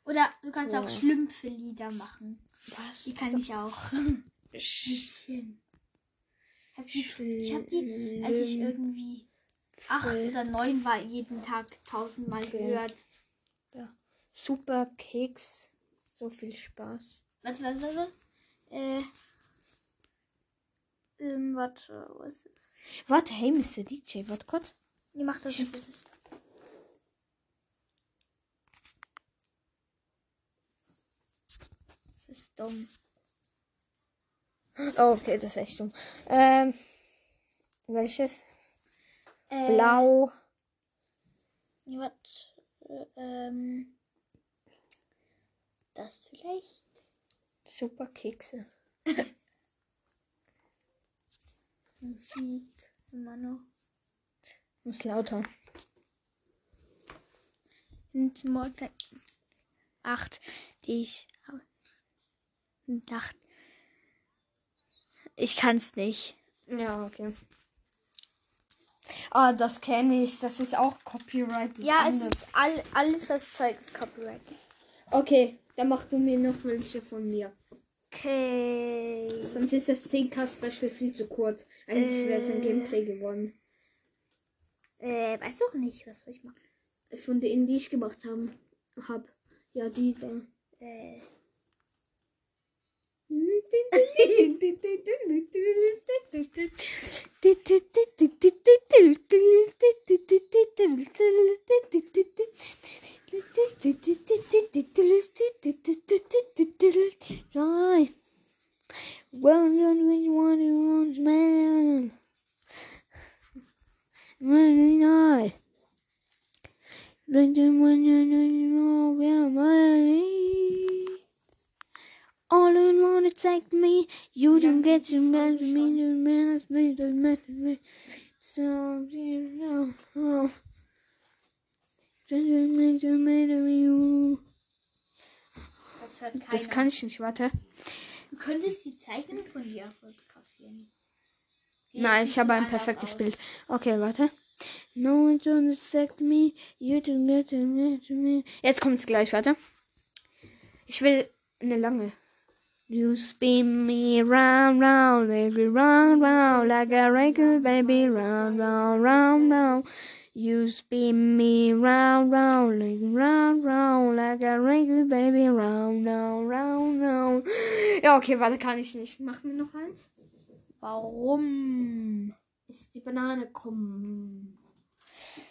[0.04, 0.88] Oder du kannst auch Ja.
[0.90, 2.38] Schlümpfe-Lieder machen.
[2.76, 3.02] Was?
[3.04, 3.76] Die kann So- ich auch.
[4.52, 5.60] Bisschen.
[6.76, 9.26] Ich hab die, ich hab die, als ich irgendwie
[9.88, 12.58] acht oder neun war, jeden Tag tausendmal Okay.
[12.58, 12.94] gehört.
[13.74, 13.92] Ja.
[14.30, 15.68] Super Keks.
[16.14, 17.24] So viel Spaß.
[17.42, 18.12] Warte, warte, warte.
[18.72, 19.02] Äh.
[21.18, 22.74] Ähm, warte, was ist?
[23.06, 23.84] Warte, hey, Mr.
[23.84, 24.76] DJ, warte kurz.
[25.12, 26.10] Ihr macht das nicht, das ist.
[32.14, 32.88] Das ist dumm.
[34.96, 35.92] Oh, okay, das ist echt dumm.
[36.26, 36.72] Ähm,
[37.86, 38.42] welches?
[39.50, 40.32] Äh, Blau.
[41.84, 42.54] Ja, wat,
[42.88, 43.98] äh, ähm.
[45.92, 46.84] Das vielleicht?
[47.74, 48.66] Super Kekse.
[52.00, 52.68] Musik.
[53.10, 53.60] Immer noch.
[54.84, 55.42] Muss lauter.
[58.12, 58.90] Und morgen.
[60.02, 60.40] Acht,
[60.84, 61.28] die ich.
[63.10, 63.36] Acht.
[65.36, 66.36] Ich kann's nicht.
[66.66, 67.34] Ja, okay.
[69.30, 70.40] Ah, das kenne ich.
[70.40, 71.78] Das ist auch Copyright.
[71.78, 74.42] Ja, es ist all, alles das Zeug ist Copyright.
[75.10, 77.56] Okay, dann mach du mir noch welche von mir.
[78.12, 79.28] Okay.
[79.42, 81.66] Sonst ist das 10k Special viel zu kurz.
[81.86, 82.66] Eigentlich wäre es ein Äh.
[82.66, 83.54] Gameplay geworden.
[84.98, 86.60] Äh, weiß doch nicht, was soll ich machen?
[87.24, 88.52] Von denen, die ich gemacht haben,
[89.08, 89.32] hab.
[89.72, 90.30] Ja, die da.
[90.78, 91.20] Äh.
[107.52, 108.08] Joy.
[109.30, 112.12] One on which one you want, man.
[114.40, 115.54] Running high.
[117.26, 120.22] When you know where my
[122.52, 127.14] all in wanna take me, you don't get to match me, you match me, you
[127.14, 127.78] match me.
[128.54, 128.62] So
[129.08, 130.50] you know, oh.
[132.28, 132.38] Das
[136.20, 136.44] hört keiner.
[136.50, 137.50] Das kann ich nicht, warte.
[138.30, 140.90] Du könntest die Zeichnung von dir fotografieren.
[141.92, 143.18] Die Nein, ich habe ein perfektes aus.
[143.18, 143.38] Bild.
[143.68, 144.30] Okay, warte.
[144.94, 148.44] No one to accept me, you don't get to match me.
[148.62, 149.56] Jetzt kommt's gleich, warte.
[150.86, 151.26] Ich will
[151.60, 152.12] eine lange.
[152.92, 159.50] You spin me round, round, baby, round, round, like a regular baby, round, round, round,
[159.50, 159.86] round.
[160.34, 167.00] You spin me round, round, like round, round, like a regular baby, round, round, round,
[167.00, 167.46] round.
[168.02, 169.20] Ja, okay, warte, kann ich nicht.
[169.20, 170.10] Mach mir noch eins.
[170.80, 172.34] Warum?
[172.68, 174.58] Ist die Banane krumm?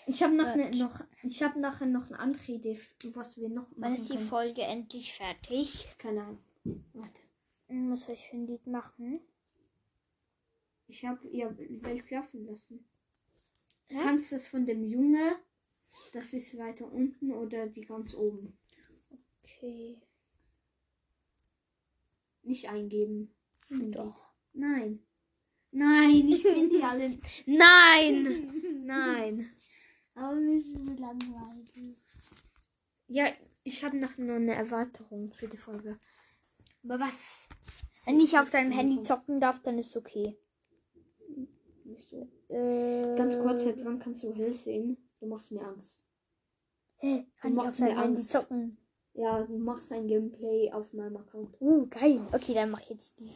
[0.05, 2.79] Ich habe noch, ne, noch, ich habe nachher noch eine andere Idee,
[3.15, 4.29] was wir noch Wann machen ist die können.
[4.29, 5.87] Folge endlich fertig?
[5.97, 6.37] Keine Ahnung.
[6.93, 7.30] Warte.
[7.71, 9.21] Hm, Was soll ich für ein Lied machen?
[10.87, 12.85] Ich habe ihr Welt klaffen lassen.
[13.87, 15.37] Du kannst das von dem Junge,
[16.11, 18.57] das ist weiter unten oder die ganz oben.
[19.41, 20.01] Okay.
[22.43, 23.33] Nicht eingeben.
[23.69, 24.33] Doch.
[24.51, 24.99] Nein.
[25.71, 27.17] Nein, ich bin die alle.
[27.45, 28.83] Nein!
[28.85, 29.49] Nein.
[30.13, 31.97] Aber mir ist es langweilig.
[33.07, 33.31] Ja,
[33.63, 35.97] ich habe noch nur eine Erweiterung für die Folge.
[36.83, 37.47] Aber was?
[38.05, 40.37] Wenn ich auf deinem Handy zocken darf, dann ist okay.
[41.85, 42.27] Nicht so.
[42.49, 44.97] Äh, Ganz kurz, seit wann kannst du hell sehen?
[45.19, 46.03] Du machst mir Angst.
[46.97, 47.27] Hä?
[47.39, 48.31] Kann Du ich machst auf deinem mir Handy Angst.
[48.31, 48.77] zocken?
[49.13, 51.55] Ja, du machst ein Gameplay auf meinem Account.
[51.59, 52.21] Uh, geil.
[52.31, 53.29] Okay, dann mach ich jetzt die.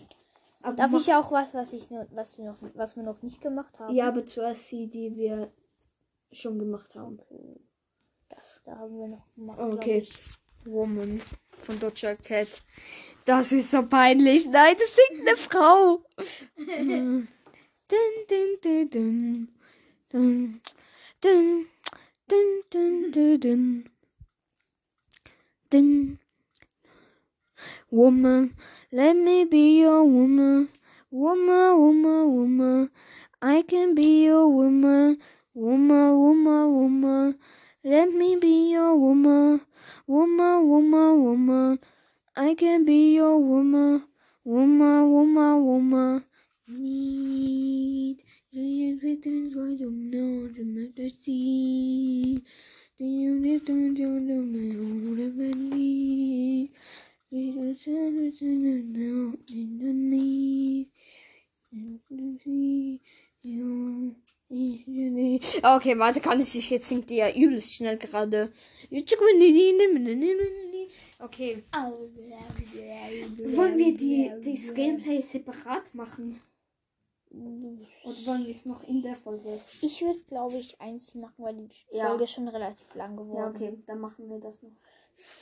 [0.61, 3.41] Aber Darf ich auch was, was ich nur, was du noch, was wir noch nicht
[3.41, 3.93] gemacht haben?
[3.93, 5.51] Ja, aber zuerst die, die wir
[6.31, 7.19] schon gemacht haben.
[8.29, 9.59] Das, da haben wir noch gemacht.
[9.59, 10.07] Okay.
[10.63, 11.21] Woman
[11.57, 12.47] von Doja Cat.
[13.25, 14.45] Das ist so peinlich.
[14.47, 16.03] Nein, das singt eine Frau.
[16.57, 17.27] Dun,
[18.27, 19.47] dun, dun, dun.
[20.11, 20.61] Dun,
[21.21, 21.65] dun,
[22.27, 23.89] dun, dun, dun, dun.
[25.69, 26.19] Dun.
[27.91, 28.55] Woman,
[28.91, 30.69] let me be your woman.
[31.11, 32.89] Woman, woman, woman.
[33.41, 35.19] I can be your woman.
[35.53, 37.39] Woman, woman, woman.
[37.85, 39.61] Let me be your woman.
[40.07, 41.79] Woman, woman, woman.
[42.35, 44.03] I can be your woman.
[44.43, 46.25] Woman, woman, woman.
[46.67, 48.23] Need.
[48.51, 52.41] Do you pretend oh, to do know the melody?
[52.97, 54.41] Do you live to the
[55.29, 56.71] melody?
[57.29, 58.45] Do you try to
[58.81, 60.87] know in the need?
[65.63, 68.51] Okay, warte, kann ich dich jetzt singt die ja übelst schnell gerade.
[71.19, 71.63] Okay.
[73.55, 76.39] Wollen wir die, das Gameplay separat machen?
[77.31, 79.59] Oder wollen wir es noch in der Folge?
[79.81, 82.07] Ich würde, glaube ich, einzeln machen, weil die Ja.
[82.09, 83.55] Folge schon relativ lang Ja, geworden.
[83.55, 84.71] okay, dann machen wir das noch.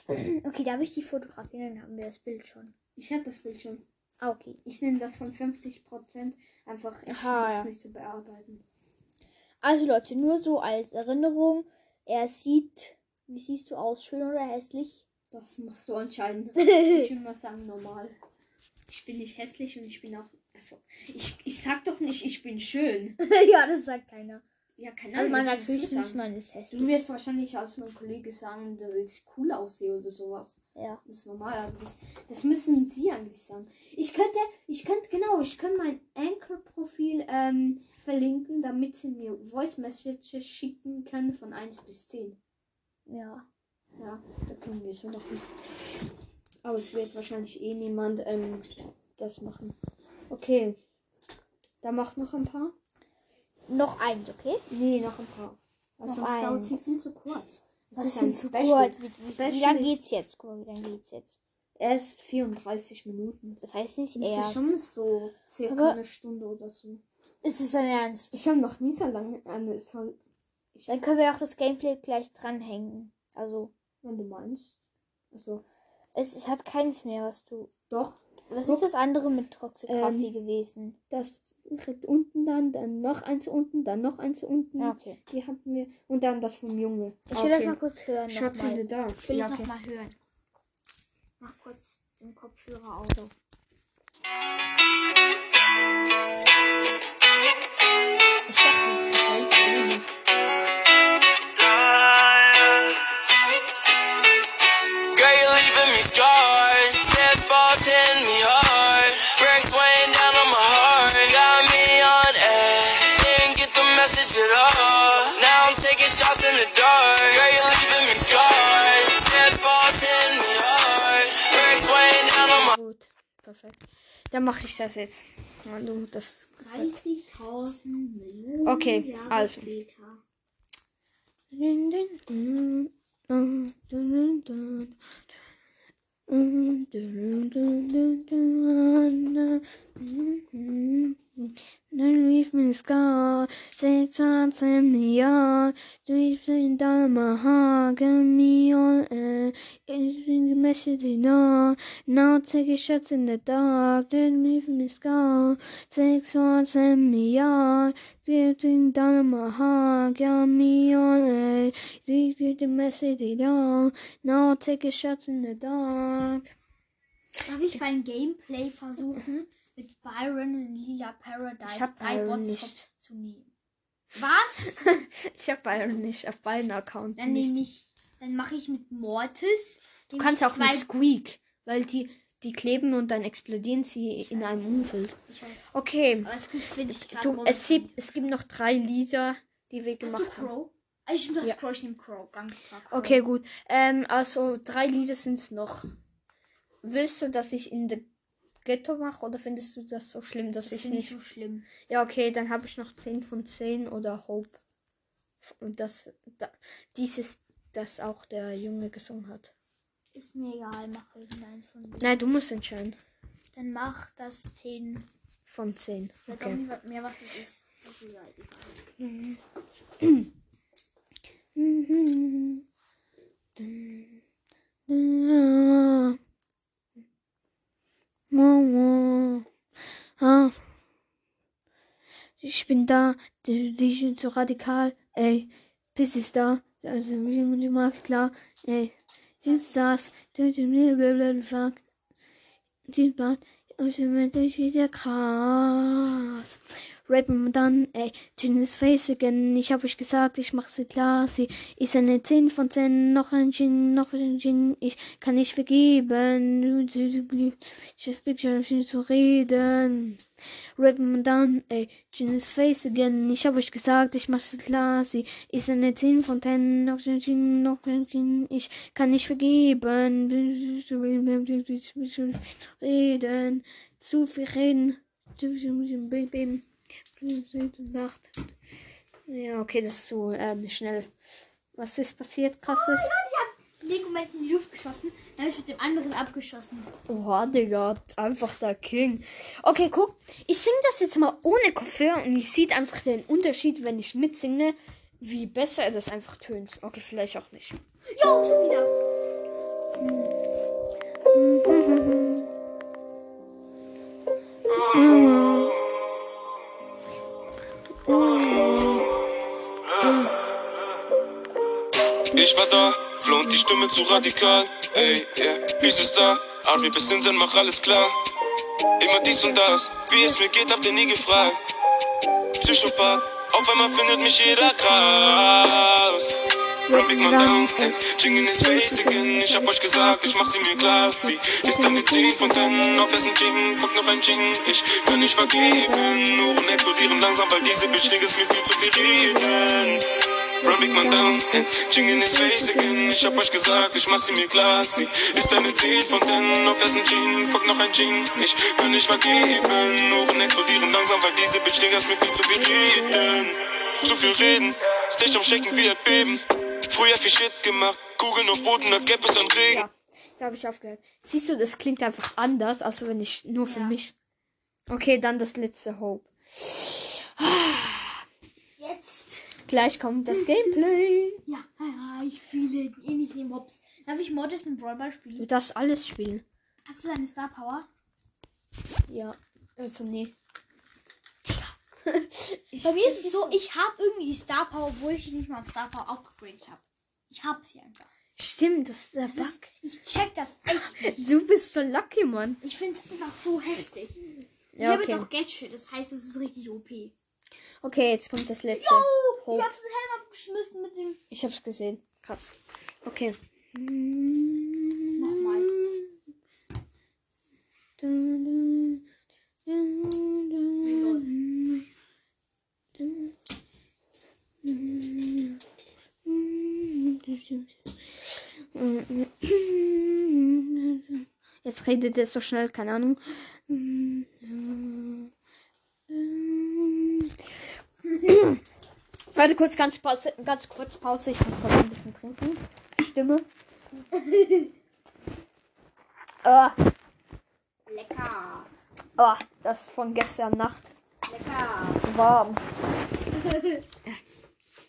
[0.47, 1.75] Okay, darf ich die fotografieren?
[1.75, 2.73] Dann haben wir das Bild schon.
[2.95, 3.81] Ich habe das Bild schon.
[4.19, 4.55] Ah, okay.
[4.65, 6.33] Ich nehme das von 50%.
[6.65, 7.63] Einfach, ich muss ja.
[7.63, 8.63] nicht zu bearbeiten.
[9.63, 11.65] Also Leute, nur so als Erinnerung.
[12.03, 12.97] Er sieht,
[13.27, 14.03] wie siehst du aus?
[14.03, 15.05] Schön oder hässlich?
[15.31, 16.49] Das musst du entscheiden.
[16.55, 18.09] ich würde mal sagen, normal.
[18.89, 20.29] Ich bin nicht hässlich und ich bin auch.
[20.53, 23.17] Also, ich, ich sag doch nicht, ich bin schön.
[23.51, 24.41] ja, das sagt keiner.
[24.75, 25.31] Ja, keine Also Ahnung.
[25.31, 26.81] man was sagt höchstens, man ist hässlich.
[26.81, 30.59] Du wirst wahrscheinlich als mein Kollege sagen, dass ich cool aussehe oder sowas.
[30.73, 30.99] Ja.
[31.05, 31.95] Das ist normal, aber das,
[32.27, 33.67] das müssen sie eigentlich sagen.
[33.95, 39.77] Ich könnte, ich könnte, genau, ich könnte mein Anchor-Profil ähm, verlinken, damit sie mir Voice
[39.77, 42.35] Messages schicken können von 1 bis 10.
[43.05, 43.45] Ja.
[43.99, 45.39] Ja, da können wir so machen.
[46.63, 48.59] Aber es wird wahrscheinlich eh niemand ähm,
[49.17, 49.75] das machen.
[50.29, 50.75] Okay.
[51.81, 52.71] Da macht noch ein paar.
[53.67, 54.55] Noch eins, okay?
[54.71, 55.55] Nee, noch ein paar.
[55.97, 57.61] Weil Noch sonst dauert sie viel zu kurz.
[57.91, 58.33] Es Was ist ist ein
[58.63, 58.89] Special.
[58.89, 58.99] kurz?
[59.01, 60.37] Wie, wie, Special wie lange ist- geht's jetzt?
[60.37, 61.39] Guck mal, wie lange geht's jetzt?
[61.79, 63.57] Erst 34 Minuten.
[63.61, 64.53] Das heißt nicht Das ist erst.
[64.53, 66.97] schon so circa Aber- eine Stunde oder so.
[67.41, 68.33] Ist es dein Ernst?
[68.33, 70.13] Ich habe noch nie so lange eine so,
[70.87, 73.11] Dann können wir auch das Gameplay gleich dranhängen.
[73.33, 74.75] Also, wenn du meinst.
[75.31, 75.63] Also,
[76.13, 77.69] es, es hat keins mehr, was du.
[77.89, 78.13] doch.
[78.49, 78.75] Was Guck.
[78.75, 81.01] ist das andere mit Toxicraphie Ähm, gewesen?
[81.09, 81.41] Das
[81.77, 84.79] kriegt unten dann, dann noch eins unten, dann noch eins unten.
[84.79, 85.17] Ja, okay.
[85.31, 85.87] Die hatten wir.
[86.07, 87.13] Und dann das vom Junge.
[87.31, 88.27] Ich will das mal kurz hören.
[88.29, 89.11] Noch in the dark.
[89.17, 89.61] Ich will Ja, es okay.
[89.61, 90.09] noch mal hören.
[91.39, 93.07] Mach kurz den Kopfhörer aus.
[98.49, 100.22] Ich dachte, das gefällt dir eh nicht.
[124.33, 125.25] Dann mache ich das jetzt.
[125.69, 126.47] Hallo, das.
[126.75, 129.61] 30.000 Millionen Okay, Jahre also.
[129.61, 130.01] später.
[139.95, 141.15] Then
[141.91, 145.75] leave me scar, say chance in the yard,
[146.05, 149.51] sleeping down my heart, get me on air,
[149.87, 151.77] getting the message on,
[152.07, 155.57] now taking shots in the dark, then leave me scar,
[155.89, 161.71] take shots in the yard, sleeping down my heart, get me on air,
[162.05, 163.91] get the message on,
[164.23, 166.55] now taking shots in the dark.
[167.47, 172.51] Darf ich beim Gameplay versuchen, mit Byron in Lila Paradise Ich hab drei Byron Bots
[172.51, 173.01] nicht.
[173.01, 173.51] zu nehmen.
[174.19, 174.85] Was?
[175.39, 177.17] Ich habe Byron nicht auf beiden Accounts.
[177.17, 177.85] Dann nehme ich,
[178.19, 179.79] dann mache ich mit Mortis.
[180.09, 182.09] Du kannst auch mit Squeak, weil die,
[182.43, 185.15] die kleben und dann explodieren sie in einem Umfeld.
[185.29, 185.69] Ich weiß.
[185.73, 186.25] Okay.
[187.23, 189.35] Du, es, gibt, es gibt noch drei Lieder,
[189.71, 190.69] die wir Hast gemacht haben.
[191.05, 191.55] Ah, Ich das Ja.
[191.55, 192.81] Crow, ich nehme Crow, ganz klar.
[192.81, 192.99] Crow.
[192.99, 193.45] Okay, gut.
[193.67, 195.83] Ähm, also drei Lieder sind es noch.
[196.81, 197.99] Willst du, dass ich in der
[198.65, 201.09] Ghetto mache oder findest du das so schlimm, dass Das ich nicht.
[201.09, 201.63] so schlimm.
[201.89, 204.59] Ja, okay, dann habe ich noch 10 von 10 oder Hope.
[205.59, 206.49] Und das, da,
[206.95, 207.37] dieses,
[207.73, 209.53] das auch der Junge gesungen hat.
[210.13, 211.97] Ist mir egal, mache ich eins von denen.
[212.01, 212.95] Nein, du musst entscheiden.
[213.55, 215.03] Dann mach das 10.
[215.43, 216.05] Von 10.
[216.05, 216.55] Ich weiß auch Okay.
[216.55, 217.65] nicht mehr, was es ist.
[217.85, 218.21] Also, ja,
[218.97, 219.37] egal.
[230.19, 230.51] Ah.
[232.39, 233.15] Ich bin da,
[233.45, 235.49] die, sind so radikal, ey.
[235.93, 238.31] Piss ist da, also du machst klar,
[238.65, 238.91] ey.
[239.43, 240.11] Du das,
[240.57, 241.73] mir blablabla.
[242.87, 243.39] Die Bad,
[243.77, 246.59] ich bin wieder krass.
[247.13, 249.55] Und dann, ey, Gin Face again.
[249.55, 251.27] Ich hab euch gesagt, ich mach sie klar.
[251.27, 251.47] Sie
[251.77, 253.13] ist eine 10 von 10.
[253.13, 254.75] Noch ein Gin, noch ein Gin.
[254.79, 256.89] Ich kann nicht vergeben.
[256.89, 260.17] Ich bin schon viel zu reden.
[260.77, 263.29] Und dann, ey, Gin Face again.
[263.29, 265.03] Ich hab euch gesagt, ich mach sie klar.
[265.03, 266.85] Sie ist eine 10 von 10.
[266.85, 268.47] Noch ein Gin, noch ein Gin.
[268.49, 270.29] Ich kann nicht vergeben.
[272.81, 273.63] Reden.
[273.99, 274.97] Zu viel reden.
[276.09, 276.63] Baby.
[277.91, 278.29] Nacht.
[279.27, 281.05] Ja, okay, das ist so ähm, schnell.
[281.75, 282.61] Was ist passiert?
[282.61, 282.99] Krasses?
[283.81, 286.85] In dem Moment in die Luft geschossen, dann ist mit dem anderen abgeschossen.
[287.07, 289.23] Oha, Digga, einfach der King.
[289.63, 290.15] Okay, guck,
[290.47, 294.15] ich singe das jetzt mal ohne Kopfhörer und ich sehe einfach den Unterschied, wenn ich
[294.15, 294.73] mitsinge,
[295.19, 296.79] wie besser das einfach tönt.
[296.81, 297.71] Okay, vielleicht auch nicht.
[298.23, 299.03] Jo, schon wieder.
[308.05, 308.11] Ich
[312.57, 314.65] war da, floh und die Stimme zu radikal.
[314.93, 316.37] Ey, yeah, Peace ist da,
[316.67, 318.05] Army bis hinten, mach alles klar.
[318.99, 321.55] Immer dies und das, wie es mir geht, habt ihr nie gefragt.
[322.63, 323.21] Psychopath,
[323.53, 326.42] auf einmal findet mich jeder krass.
[326.89, 329.37] Run Big Man down, ey, Ching in his face again.
[329.37, 331.11] Ich hab euch gesagt, ich mach sie mir klar.
[331.11, 334.51] Sie ist eine 10 von 10, auf Essen Ching, guck noch ein Ching.
[334.67, 338.91] Ich kann nicht vergeben, Uhren explodieren langsam, weil diese Bitch ist mir viel zu viel
[338.91, 339.99] reden.
[340.65, 343.09] Run Big Man down, ey, Ching in his face again.
[343.09, 344.83] Ich hab euch gesagt, ich mach sie mir klar.
[344.83, 345.07] Sie
[345.39, 348.25] ist eine 10 von 10, auf Essen Ching, guck noch ein Ching.
[348.43, 352.61] Ich kann nicht vergeben, Uhren explodieren langsam, weil diese Bitch ist mir viel zu viel
[352.61, 353.49] reden.
[354.03, 354.75] Zu viel reden,
[355.11, 356.62] Stage am Shaken wie Erdbeben.
[356.93, 359.79] Früher viel Shit gemacht, Kugeln auf Boden, als gäbe es ein Regen.
[359.79, 359.89] Ja,
[360.39, 360.99] da habe ich aufgehört.
[361.23, 363.85] Siehst du, das klingt einfach anders, als wenn ich nur für Ja.
[363.87, 364.15] mich.
[364.89, 366.27] Okay, dann das letzte Hope.
[368.77, 369.41] Jetzt.
[369.67, 371.31] Gleich kommt das Gameplay.
[371.47, 373.79] Ja, ja, ich fühle ihn nicht im Hops.
[374.05, 375.47] Darf ich Mortis in Brawl Ball Du spielen?
[375.47, 376.45] darfst alles spielen.
[376.87, 377.87] Hast du seine Star Power?
[379.09, 379.33] Ja,
[379.77, 380.35] also nee.
[382.71, 385.47] Ich- Bei mir ist es so, ich habe irgendwie die Star Power, obwohl ich nicht
[385.49, 386.81] mal auf Star Power aufgegradet habe.
[387.29, 388.05] Ich habe sie einfach.
[388.39, 389.45] Stimmt, das ist der Das Bug.
[389.83, 391.29] ist, ich check das echt nicht.
[391.29, 392.57] Du bist so lucky, Mann.
[392.61, 394.09] Ich finde es einfach so heftig.
[394.73, 395.11] Ich Ja, habe okay.
[395.11, 396.89] jetzt auch Gadget, das heißt, es ist richtig OP.
[397.83, 398.93] Okay, jetzt kommt das letzte.
[399.45, 401.15] Oh, ich habe den Helm abgeschmissen mit dem.
[401.29, 402.01] Ich hab's gesehen.
[402.21, 402.51] Krass.
[403.05, 403.35] Okay.
[403.73, 405.61] Nochmal.
[421.63, 423.17] Jetzt redet er so schnell, keine Ahnung.
[429.35, 431.31] Warte kurz, ganz, Pause, ganz kurz Pause.
[431.31, 432.57] Ich muss kurz ein bisschen trinken.
[433.01, 433.37] Stimme.
[436.45, 436.71] Ah,
[437.89, 438.65] Lecker.
[439.15, 440.83] ah, das von gestern Nacht.
[441.31, 442.02] Lecker.
[442.15, 442.53] Warm.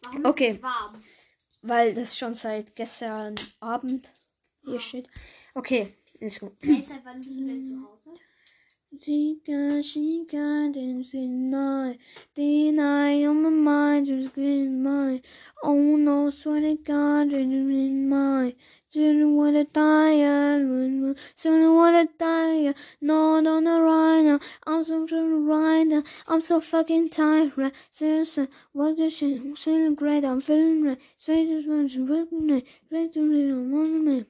[0.03, 0.49] Warum Okay.
[0.51, 1.03] ist es warm?
[1.63, 4.11] Weil das schon seit gestern Abend
[4.63, 5.09] hier steht.
[5.55, 6.53] Okay, ist gut.
[6.63, 8.11] Hey, seit wann bist du denn zu Hause?
[9.01, 11.99] Chica, chica, night.
[12.37, 15.27] Deny on my mind, just green mind.
[15.63, 18.55] Oh no, swear to God, didn't feel mine.
[18.95, 20.21] Soon wanna die,
[21.35, 24.39] soon wanna die, not on the rhino.
[24.69, 25.05] I'm so
[25.49, 27.73] right now, I'm so fucking tired.
[27.91, 29.41] Seriously, what the shit?
[29.41, 30.99] I'm feeling great, I'm feeling great.
[31.19, 34.29] Straight to the fucking straight to the monument.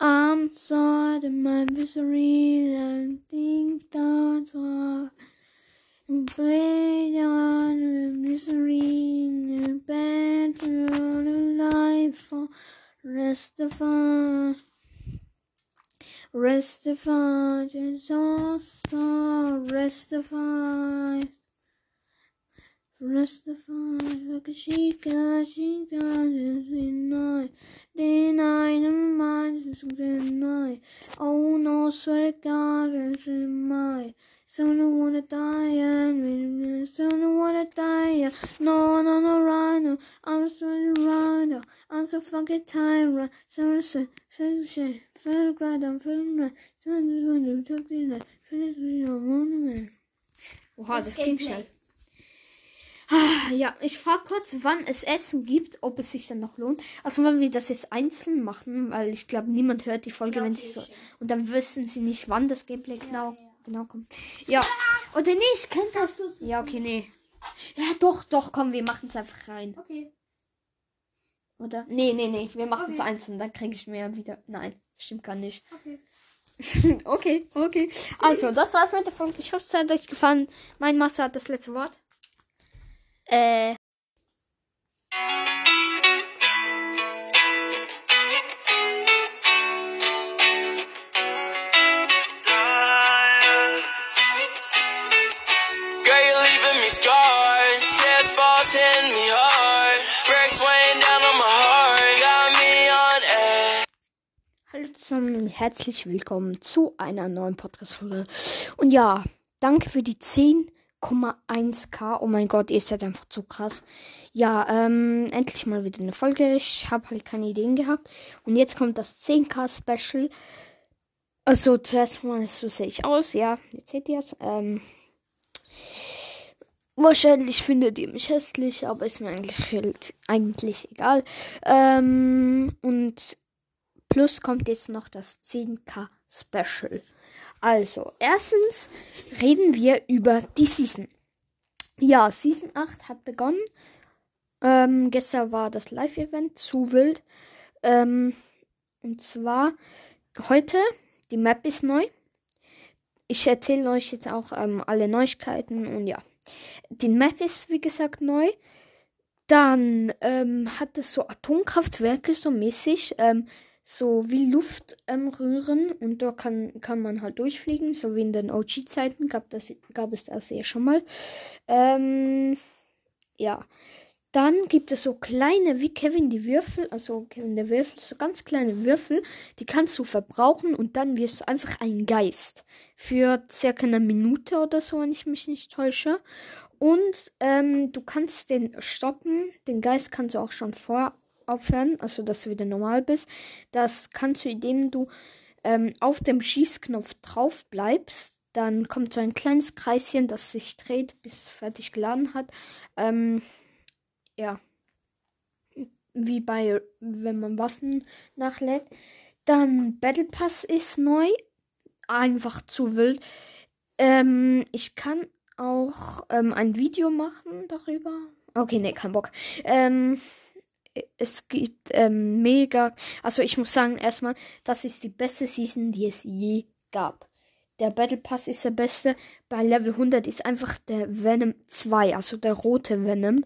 [0.00, 5.08] I'm sorry, my misery, and think that's why.
[6.12, 12.48] I'm afraid on the misery in the bed for the life for
[13.02, 14.60] rest of us.
[16.34, 21.24] Rest of us is also rest of us.
[23.00, 27.52] Rest of us, like a chica, chica, just night.
[27.96, 30.82] Deny the mind, just good night.
[31.18, 34.12] Oh no, swear to God, it's my.
[34.54, 38.30] Soon I wanna die and soon I wanna die.
[38.60, 39.96] No, no, no, rhino.
[40.24, 41.62] I'm so rhino.
[41.88, 43.30] I'm so fucking tired.
[43.48, 45.82] So so so so feel great.
[45.82, 46.52] I'm feeling right.
[46.80, 48.20] So I'm going to talk to you.
[48.42, 49.90] Finish with your monument.
[50.76, 51.64] Oha, das ging schnell.
[53.08, 56.82] Ah, Ja, ich frage kurz, wann es Essen gibt, ob es sich dann noch lohnt.
[57.02, 60.54] Also wollen wir das jetzt einzeln machen, weil ich glaube, niemand hört die Folge, wenn
[60.54, 60.82] sie so.
[61.20, 64.12] Und dann wissen sie nicht, wann das Gameplay genau, genau kommt.
[64.46, 64.60] Ja.
[65.14, 66.20] Oder nee, ich könnte das.
[66.40, 67.10] Ja, okay, nee.
[67.76, 69.74] Ja, doch, doch, komm, wir machen es einfach rein.
[69.78, 70.12] Okay.
[71.58, 71.84] Oder?
[71.88, 74.42] Nee, nee, nee, wir machen es einzeln, dann kriege ich mehr wieder.
[74.46, 75.64] Nein, stimmt gar nicht.
[75.72, 76.00] Okay.
[77.04, 77.90] okay, okay.
[78.18, 79.34] Also, das war's mit der Folge.
[79.38, 80.48] Ich hoffe, es hat euch gefallen.
[80.78, 81.98] Mein Master hat das letzte Wort.
[83.26, 83.74] Äh.
[105.12, 108.24] Und herzlich willkommen zu einer neuen Podcast-Folge.
[108.78, 109.22] Und ja,
[109.60, 112.22] danke für die 10,1k.
[112.22, 113.82] Oh mein Gott, ihr seid einfach zu krass.
[114.32, 116.54] Ja, ähm, endlich mal wieder eine Folge.
[116.54, 118.08] Ich habe halt keine Ideen gehabt.
[118.44, 120.30] Und jetzt kommt das 10k-Special.
[121.44, 123.34] Also zuerst mal, so sehe ich aus.
[123.34, 124.34] Ja, jetzt seht ihr es.
[124.40, 124.80] Ähm,
[126.94, 131.24] Wahrscheinlich findet ihr mich hässlich, aber ist mir eigentlich, eigentlich egal.
[131.64, 133.38] Ähm, und
[134.12, 137.02] plus kommt jetzt noch das 10k Special.
[137.60, 138.88] Also, erstens
[139.40, 141.08] reden wir über die Season.
[141.98, 143.60] Ja, Season 8 hat begonnen.
[144.60, 147.22] Ähm, gestern war das Live-Event zu wild.
[147.82, 148.34] Ähm,
[149.02, 149.72] und zwar
[150.48, 150.78] heute,
[151.30, 152.06] die Map ist neu.
[153.28, 156.18] Ich erzähle euch jetzt auch ähm, alle Neuigkeiten und ja.
[156.90, 158.50] Die Map ist, wie gesagt, neu.
[159.46, 163.46] Dann ähm, hat es so Atomkraftwerke so mäßig, ähm,
[163.82, 168.32] so wie Luft ähm, rühren und da kann, kann man halt durchfliegen, so wie in
[168.32, 169.50] den OG-Zeiten gab,
[169.92, 171.02] gab es das ja schon mal.
[171.68, 172.56] Ähm,
[173.36, 173.64] ja.
[174.30, 178.44] Dann gibt es so kleine, wie Kevin die Würfel, also Kevin der Würfel, so ganz
[178.44, 179.22] kleine Würfel,
[179.58, 182.64] die kannst du verbrauchen und dann wirst du einfach ein Geist.
[182.96, 186.18] Für circa eine Minute oder so, wenn ich mich nicht täusche.
[186.78, 189.52] Und ähm, du kannst den stoppen.
[189.68, 191.14] Den Geist kannst du auch schon vor
[191.52, 193.28] aufhören, also dass du wieder normal bist.
[193.70, 195.08] Das kannst du, indem du
[195.64, 198.38] ähm, auf dem Schießknopf drauf bleibst.
[198.52, 202.50] Dann kommt so ein kleines Kreischen, das sich dreht, bis es fertig geladen hat.
[202.96, 203.42] Ähm,
[204.36, 204.60] ja.
[206.14, 208.84] Wie bei, wenn man Waffen nachlädt.
[209.46, 211.26] Dann Battle Pass ist neu.
[212.08, 213.24] Einfach zu wild.
[213.96, 215.26] Ähm, ich kann
[215.56, 218.12] auch ähm, ein Video machen darüber.
[218.54, 219.30] Okay, nee, kein Bock.
[219.64, 220.20] Ähm,
[221.16, 222.94] es gibt ähm, mega.
[223.22, 224.34] Also ich muss sagen, erstmal,
[224.64, 227.28] das ist die beste Season, die es je gab.
[227.78, 229.16] Der Battle Pass ist der beste.
[229.48, 233.44] Bei Level 100 ist einfach der Venom 2, also der rote Venom,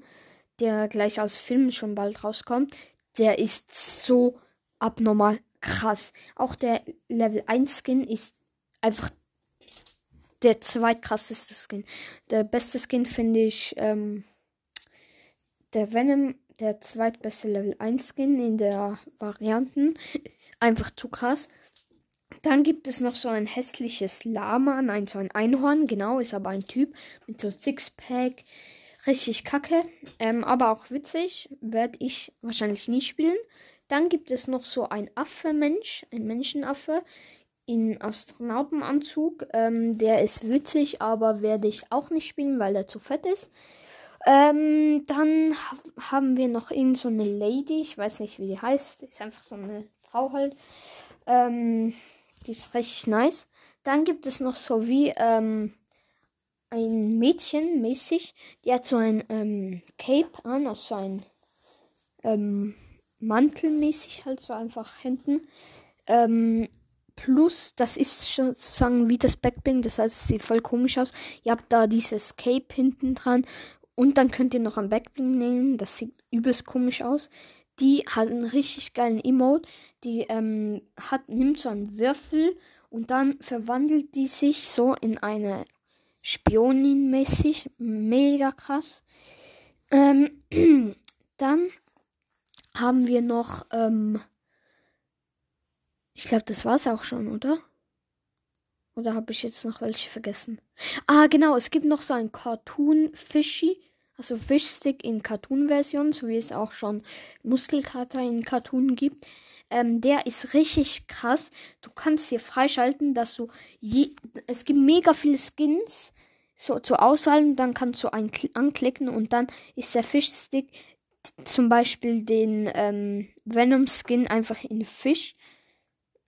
[0.60, 2.74] der gleich aus Filmen schon bald rauskommt.
[3.18, 4.38] Der ist so
[4.78, 6.12] abnormal krass.
[6.34, 8.34] Auch der Level 1 Skin ist
[8.80, 9.10] einfach
[10.42, 11.84] der zweitkrasseste Skin.
[12.30, 14.24] Der beste Skin finde ich ähm,
[15.72, 19.94] der Venom, der zweitbeste Level 1 Skin in der Varianten.
[20.60, 21.48] Einfach zu krass.
[22.42, 26.50] Dann gibt es noch so ein hässliches Lama, nein, so ein Einhorn, genau, ist aber
[26.50, 26.94] ein Typ
[27.26, 28.44] mit so Sixpack.
[29.06, 29.84] Richtig kacke,
[30.18, 31.48] ähm, aber auch witzig.
[31.60, 33.36] Werde ich wahrscheinlich nie spielen.
[33.88, 37.02] Dann gibt es noch so ein Affe-Mensch, ein Menschenaffe
[37.66, 39.46] in Astronautenanzug.
[39.52, 43.50] Ähm, der ist witzig, aber werde ich auch nicht spielen, weil er zu fett ist.
[44.24, 45.76] Ähm, dann ha
[46.10, 49.02] haben wir noch irgend so eine Lady, ich weiß nicht, wie die heißt.
[49.02, 50.56] Ist einfach so eine Frau halt.
[51.26, 51.92] Ähm,
[52.46, 53.48] die ist richtig nice.
[53.82, 55.74] Dann gibt es noch so wie ähm,
[56.70, 61.22] ein Mädchen mäßig, die hat so ein ähm, Cape an, also so ein
[62.22, 62.74] ähm,
[63.18, 65.48] Mantel mäßig, halt so einfach hinten.
[66.06, 66.68] Ähm,
[67.14, 71.12] plus, das ist sozusagen wie das Backbling, das heißt, es sieht voll komisch aus.
[71.44, 73.46] Ihr habt da dieses Cape hinten dran
[73.96, 77.28] und dann könnt ihr noch ein Backbling nehmen, das sieht übelst komisch aus.
[77.80, 79.68] Die hat einen richtig geilen Emote,
[80.04, 82.56] die ähm, hat, nimmt so einen Würfel
[82.90, 85.64] und dann verwandelt die sich so in eine
[86.22, 87.70] Spionin mäßig.
[87.78, 89.02] Mega krass.
[89.90, 90.42] Ähm,
[91.36, 91.68] dann
[92.74, 94.20] haben wir noch, ähm,
[96.14, 97.58] ich glaube, das war's auch schon, oder?
[98.94, 100.60] Oder habe ich jetzt noch welche vergessen?
[101.06, 103.78] Ah, genau, es gibt noch so ein Cartoon Fishy,
[104.16, 107.02] also Fishstick in Cartoon-Version, so wie es auch schon
[107.42, 109.26] Muskelkater in Cartoon gibt.
[109.68, 111.50] Ähm, der ist richtig krass.
[111.82, 113.48] Du kannst hier freischalten, dass du
[113.80, 114.10] je,
[114.46, 116.12] es gibt mega viele Skins
[116.56, 120.70] so zur Auswahl und dann kannst du einen anklicken und dann ist der Fischstick
[121.44, 125.34] zum Beispiel den ähm, Venom Skin einfach in Fisch.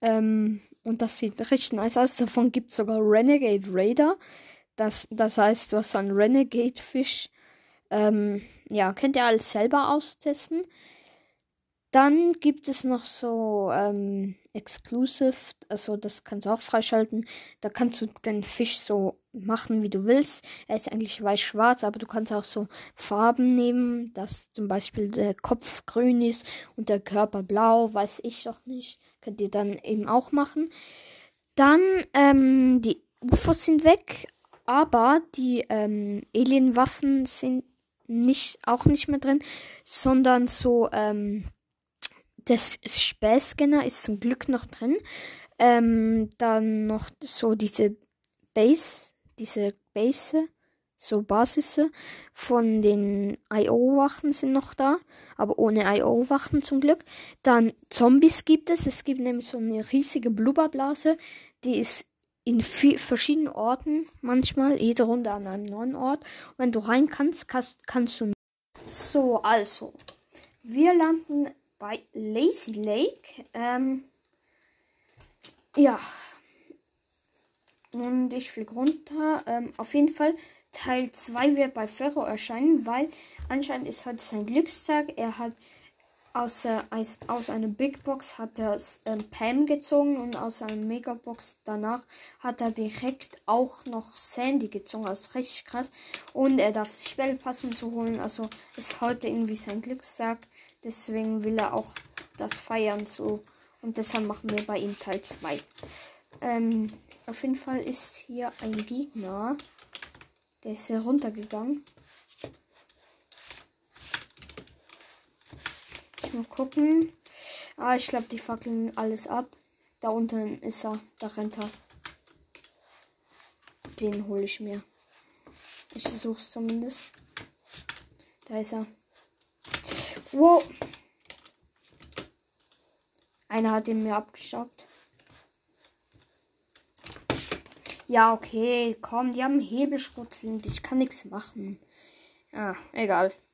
[0.00, 2.16] Ähm, und das sieht richtig nice aus.
[2.16, 4.16] Davon gibt es sogar Renegade Raider.
[4.76, 7.30] Das, das heißt, du hast einen Renegade Fisch.
[7.90, 10.62] Ähm, ja, könnt ihr alles selber austesten.
[11.90, 17.26] Dann gibt es noch so ähm, Exclusive, also das kannst du auch freischalten.
[17.62, 20.46] Da kannst du den Fisch so machen, wie du willst.
[20.66, 25.34] Er ist eigentlich weiß-schwarz, aber du kannst auch so Farben nehmen, dass zum Beispiel der
[25.34, 29.00] Kopf grün ist und der Körper blau, weiß ich doch nicht.
[29.22, 30.70] Könnt ihr dann eben auch machen.
[31.54, 31.80] Dann,
[32.12, 34.28] ähm, die UFOs sind weg,
[34.66, 37.64] aber die ähm, Alienwaffen sind
[38.08, 39.40] nicht, auch nicht mehr drin,
[39.84, 41.44] sondern so, ähm,
[42.44, 44.96] das Späßscanner ist zum Glück noch drin.
[45.58, 47.96] Ähm, dann noch so diese
[48.54, 50.48] Base, diese Base,
[50.96, 51.80] so Basis
[52.32, 54.98] von den IO-Wachen sind noch da,
[55.36, 57.04] aber ohne IO-Wachen zum Glück.
[57.42, 58.86] Dann Zombies gibt es.
[58.86, 61.16] Es gibt nämlich so eine riesige Blubberblase,
[61.64, 62.06] die ist
[62.48, 66.20] in verschiedenen Orten manchmal, jede Runde an einem neuen Ort.
[66.20, 68.32] Und wenn du rein kannst, kannst, kannst du.
[68.88, 69.92] So, also.
[70.62, 73.44] Wir landen bei Lazy Lake.
[73.52, 74.04] Ähm,
[75.76, 76.00] ja.
[77.92, 79.42] Und ich fliege runter.
[79.46, 80.34] Ähm, auf jeden Fall,
[80.72, 83.10] Teil 2 wird bei Ferro erscheinen, weil
[83.50, 85.18] anscheinend ist heute sein Glückstag.
[85.18, 85.52] Er hat
[86.38, 86.78] aus, äh,
[87.26, 88.76] aus einer Big Box hat er
[89.06, 92.06] ähm, Pam gezogen und aus einer Megabox danach
[92.38, 95.06] hat er direkt auch noch Sandy gezogen.
[95.06, 95.90] Also richtig krass.
[96.32, 98.20] Und er darf sich Bellpassen zu holen.
[98.20, 100.38] Also ist heute irgendwie sein Glückstag.
[100.84, 101.92] Deswegen will er auch
[102.36, 103.42] das feiern so.
[103.82, 105.60] Und deshalb machen wir bei ihm Teil 2.
[106.40, 106.88] Ähm,
[107.26, 109.56] auf jeden Fall ist hier ein Gegner.
[110.62, 111.84] Der ist hier runtergegangen.
[116.32, 117.12] Mal gucken.
[117.76, 119.46] Ah, ich glaube, die fackeln alles ab.
[120.00, 120.98] Da unten ist er.
[121.18, 121.70] Da rennt er.
[124.00, 124.82] Den hole ich mir.
[125.94, 127.08] Ich versuche es zumindest.
[128.46, 128.86] Da ist er.
[130.32, 130.64] Wow.
[133.48, 134.86] Einer hat ihn mir abgestaubt.
[138.06, 140.68] Ja, okay, komm, die haben Hebelschrotflinte.
[140.68, 141.78] Ich kann nichts machen.
[142.52, 143.32] Ja, egal.